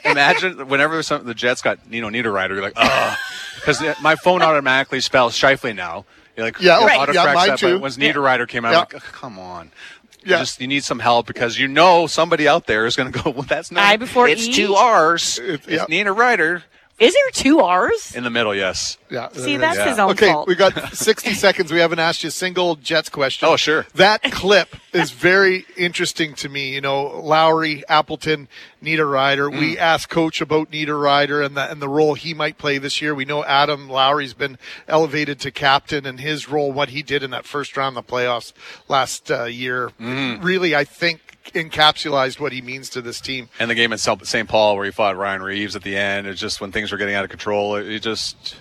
[0.04, 3.16] Imagine whenever some, the Jets got Nino Niederreiter, you're like, oh,
[3.56, 6.04] because my phone automatically spells Scheifele now.
[6.36, 7.12] You're like, Yeah, right.
[7.12, 7.74] Yeah, mine that, too.
[7.74, 8.12] But once Yeah.
[8.12, 8.78] Niederreiter came out, Yeah.
[8.78, 9.70] I'm like, oh, come on.
[10.20, 13.22] You just you need some help because you know somebody out there is going to
[13.22, 13.30] go.
[13.30, 13.84] Well, that's not.
[13.84, 14.52] I before it's E?
[14.54, 15.38] two R's.
[15.38, 15.84] It's, yeah.
[15.84, 16.62] Niederreiter
[16.98, 18.14] is there two R's?
[18.14, 18.54] in the middle.
[18.54, 18.96] Yes.
[19.14, 19.28] Yeah.
[19.32, 20.48] See, that's his own okay, fault.
[20.48, 21.72] we got 60 seconds.
[21.72, 23.48] We haven't asked you a single Jets question.
[23.48, 23.86] Oh, sure.
[23.94, 26.74] That clip is very interesting to me.
[26.74, 28.48] You know, Lowry, Appleton,
[28.82, 29.50] Niederreiter.
[29.50, 29.58] Mm.
[29.58, 33.14] We asked Coach about Niederreiter and the, and the role he might play this year.
[33.14, 34.58] We know Adam Lowry's been
[34.88, 38.12] elevated to captain and his role, what he did in that first round of the
[38.12, 38.52] playoffs
[38.88, 40.42] last uh, year, Mm.
[40.42, 41.20] really, I think,
[41.54, 43.48] encapsulated what he means to this team.
[43.58, 44.48] And the game at St.
[44.48, 46.26] Paul where he fought Ryan Reaves at the end.
[46.26, 47.76] It's just when things were getting out of control.
[47.76, 48.56] It, it just.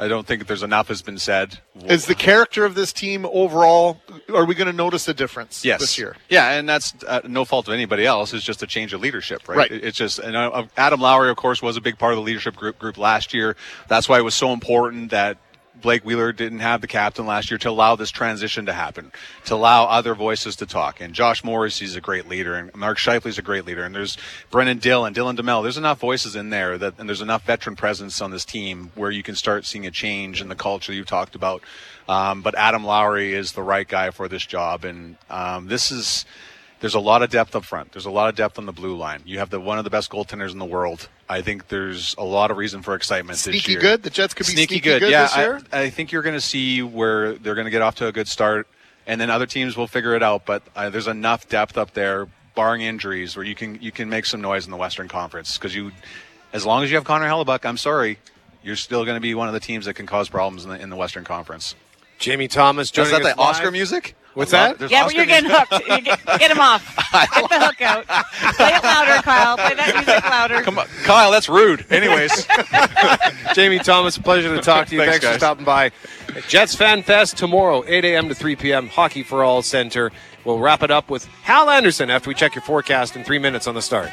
[0.00, 1.58] I don't think there's enough has been said.
[1.84, 4.00] Is the character of this team overall,
[4.34, 5.78] are we going to notice a difference yes.
[5.78, 6.16] this year?
[6.30, 8.32] Yeah, and that's uh, no fault of anybody else.
[8.32, 9.58] It's just a change of leadership, right?
[9.58, 9.70] Right.
[9.70, 12.56] It's just, and uh, Adam Lowry, of course, was a big part of the leadership
[12.56, 13.56] group group last year.
[13.88, 15.36] That's why it was so important that
[15.80, 19.12] Blake Wheeler didn't have the captain last year to allow this transition to happen,
[19.46, 21.00] to allow other voices to talk.
[21.00, 24.16] And Josh Morrissey, he's a great leader, and Mark Scheifele's a great leader, and there's
[24.50, 25.62] Brennan Dill and Dylan DeMelo.
[25.62, 29.10] There's enough voices in there that, and there's enough veteran presence on this team where
[29.10, 31.62] you can start seeing a change in the culture you talked about.
[32.08, 36.24] Um, but Adam Lowry is the right guy for this job, and um, this is
[36.80, 37.92] there's a lot of depth up front.
[37.92, 39.22] There's a lot of depth on the blue line.
[39.26, 41.08] You have the one of the best goaltenders in the world.
[41.28, 43.80] I think there's a lot of reason for excitement this Sneaky year.
[43.80, 44.02] good?
[44.02, 45.60] The Jets could be sneaky good yeah, this year?
[45.70, 48.12] I, I think you're going to see where they're going to get off to a
[48.12, 48.66] good start,
[49.06, 50.46] and then other teams will figure it out.
[50.46, 54.24] But uh, there's enough depth up there, barring injuries, where you can you can make
[54.24, 55.92] some noise in the Western Conference because you,
[56.52, 58.18] as long as you have Connor Hellebuyck, I'm sorry,
[58.62, 60.80] you're still going to be one of the teams that can cause problems in the,
[60.80, 61.74] in the Western Conference.
[62.18, 64.14] Jamie Thomas Is that us the Oscar music?
[64.34, 64.90] What's I love- that?
[64.90, 65.72] Yeah, but you're getting hooked.
[65.88, 66.84] You get, get him off.
[67.12, 68.06] Get the hook out.
[68.56, 69.56] Play it louder, Kyle.
[69.56, 70.62] Play that music louder.
[70.62, 71.84] Come on, Kyle, that's rude.
[71.90, 72.46] Anyways,
[73.54, 75.00] Jamie Thomas, a pleasure to talk to you.
[75.00, 75.90] Thanks, Thanks, for stopping by.
[76.48, 78.28] Jets Fan Fest tomorrow, 8 a.m.
[78.28, 78.88] to 3 p.m.
[78.88, 80.12] Hockey for All Center.
[80.44, 83.66] We'll wrap it up with Hal Anderson after we check your forecast in three minutes
[83.66, 84.10] on the start.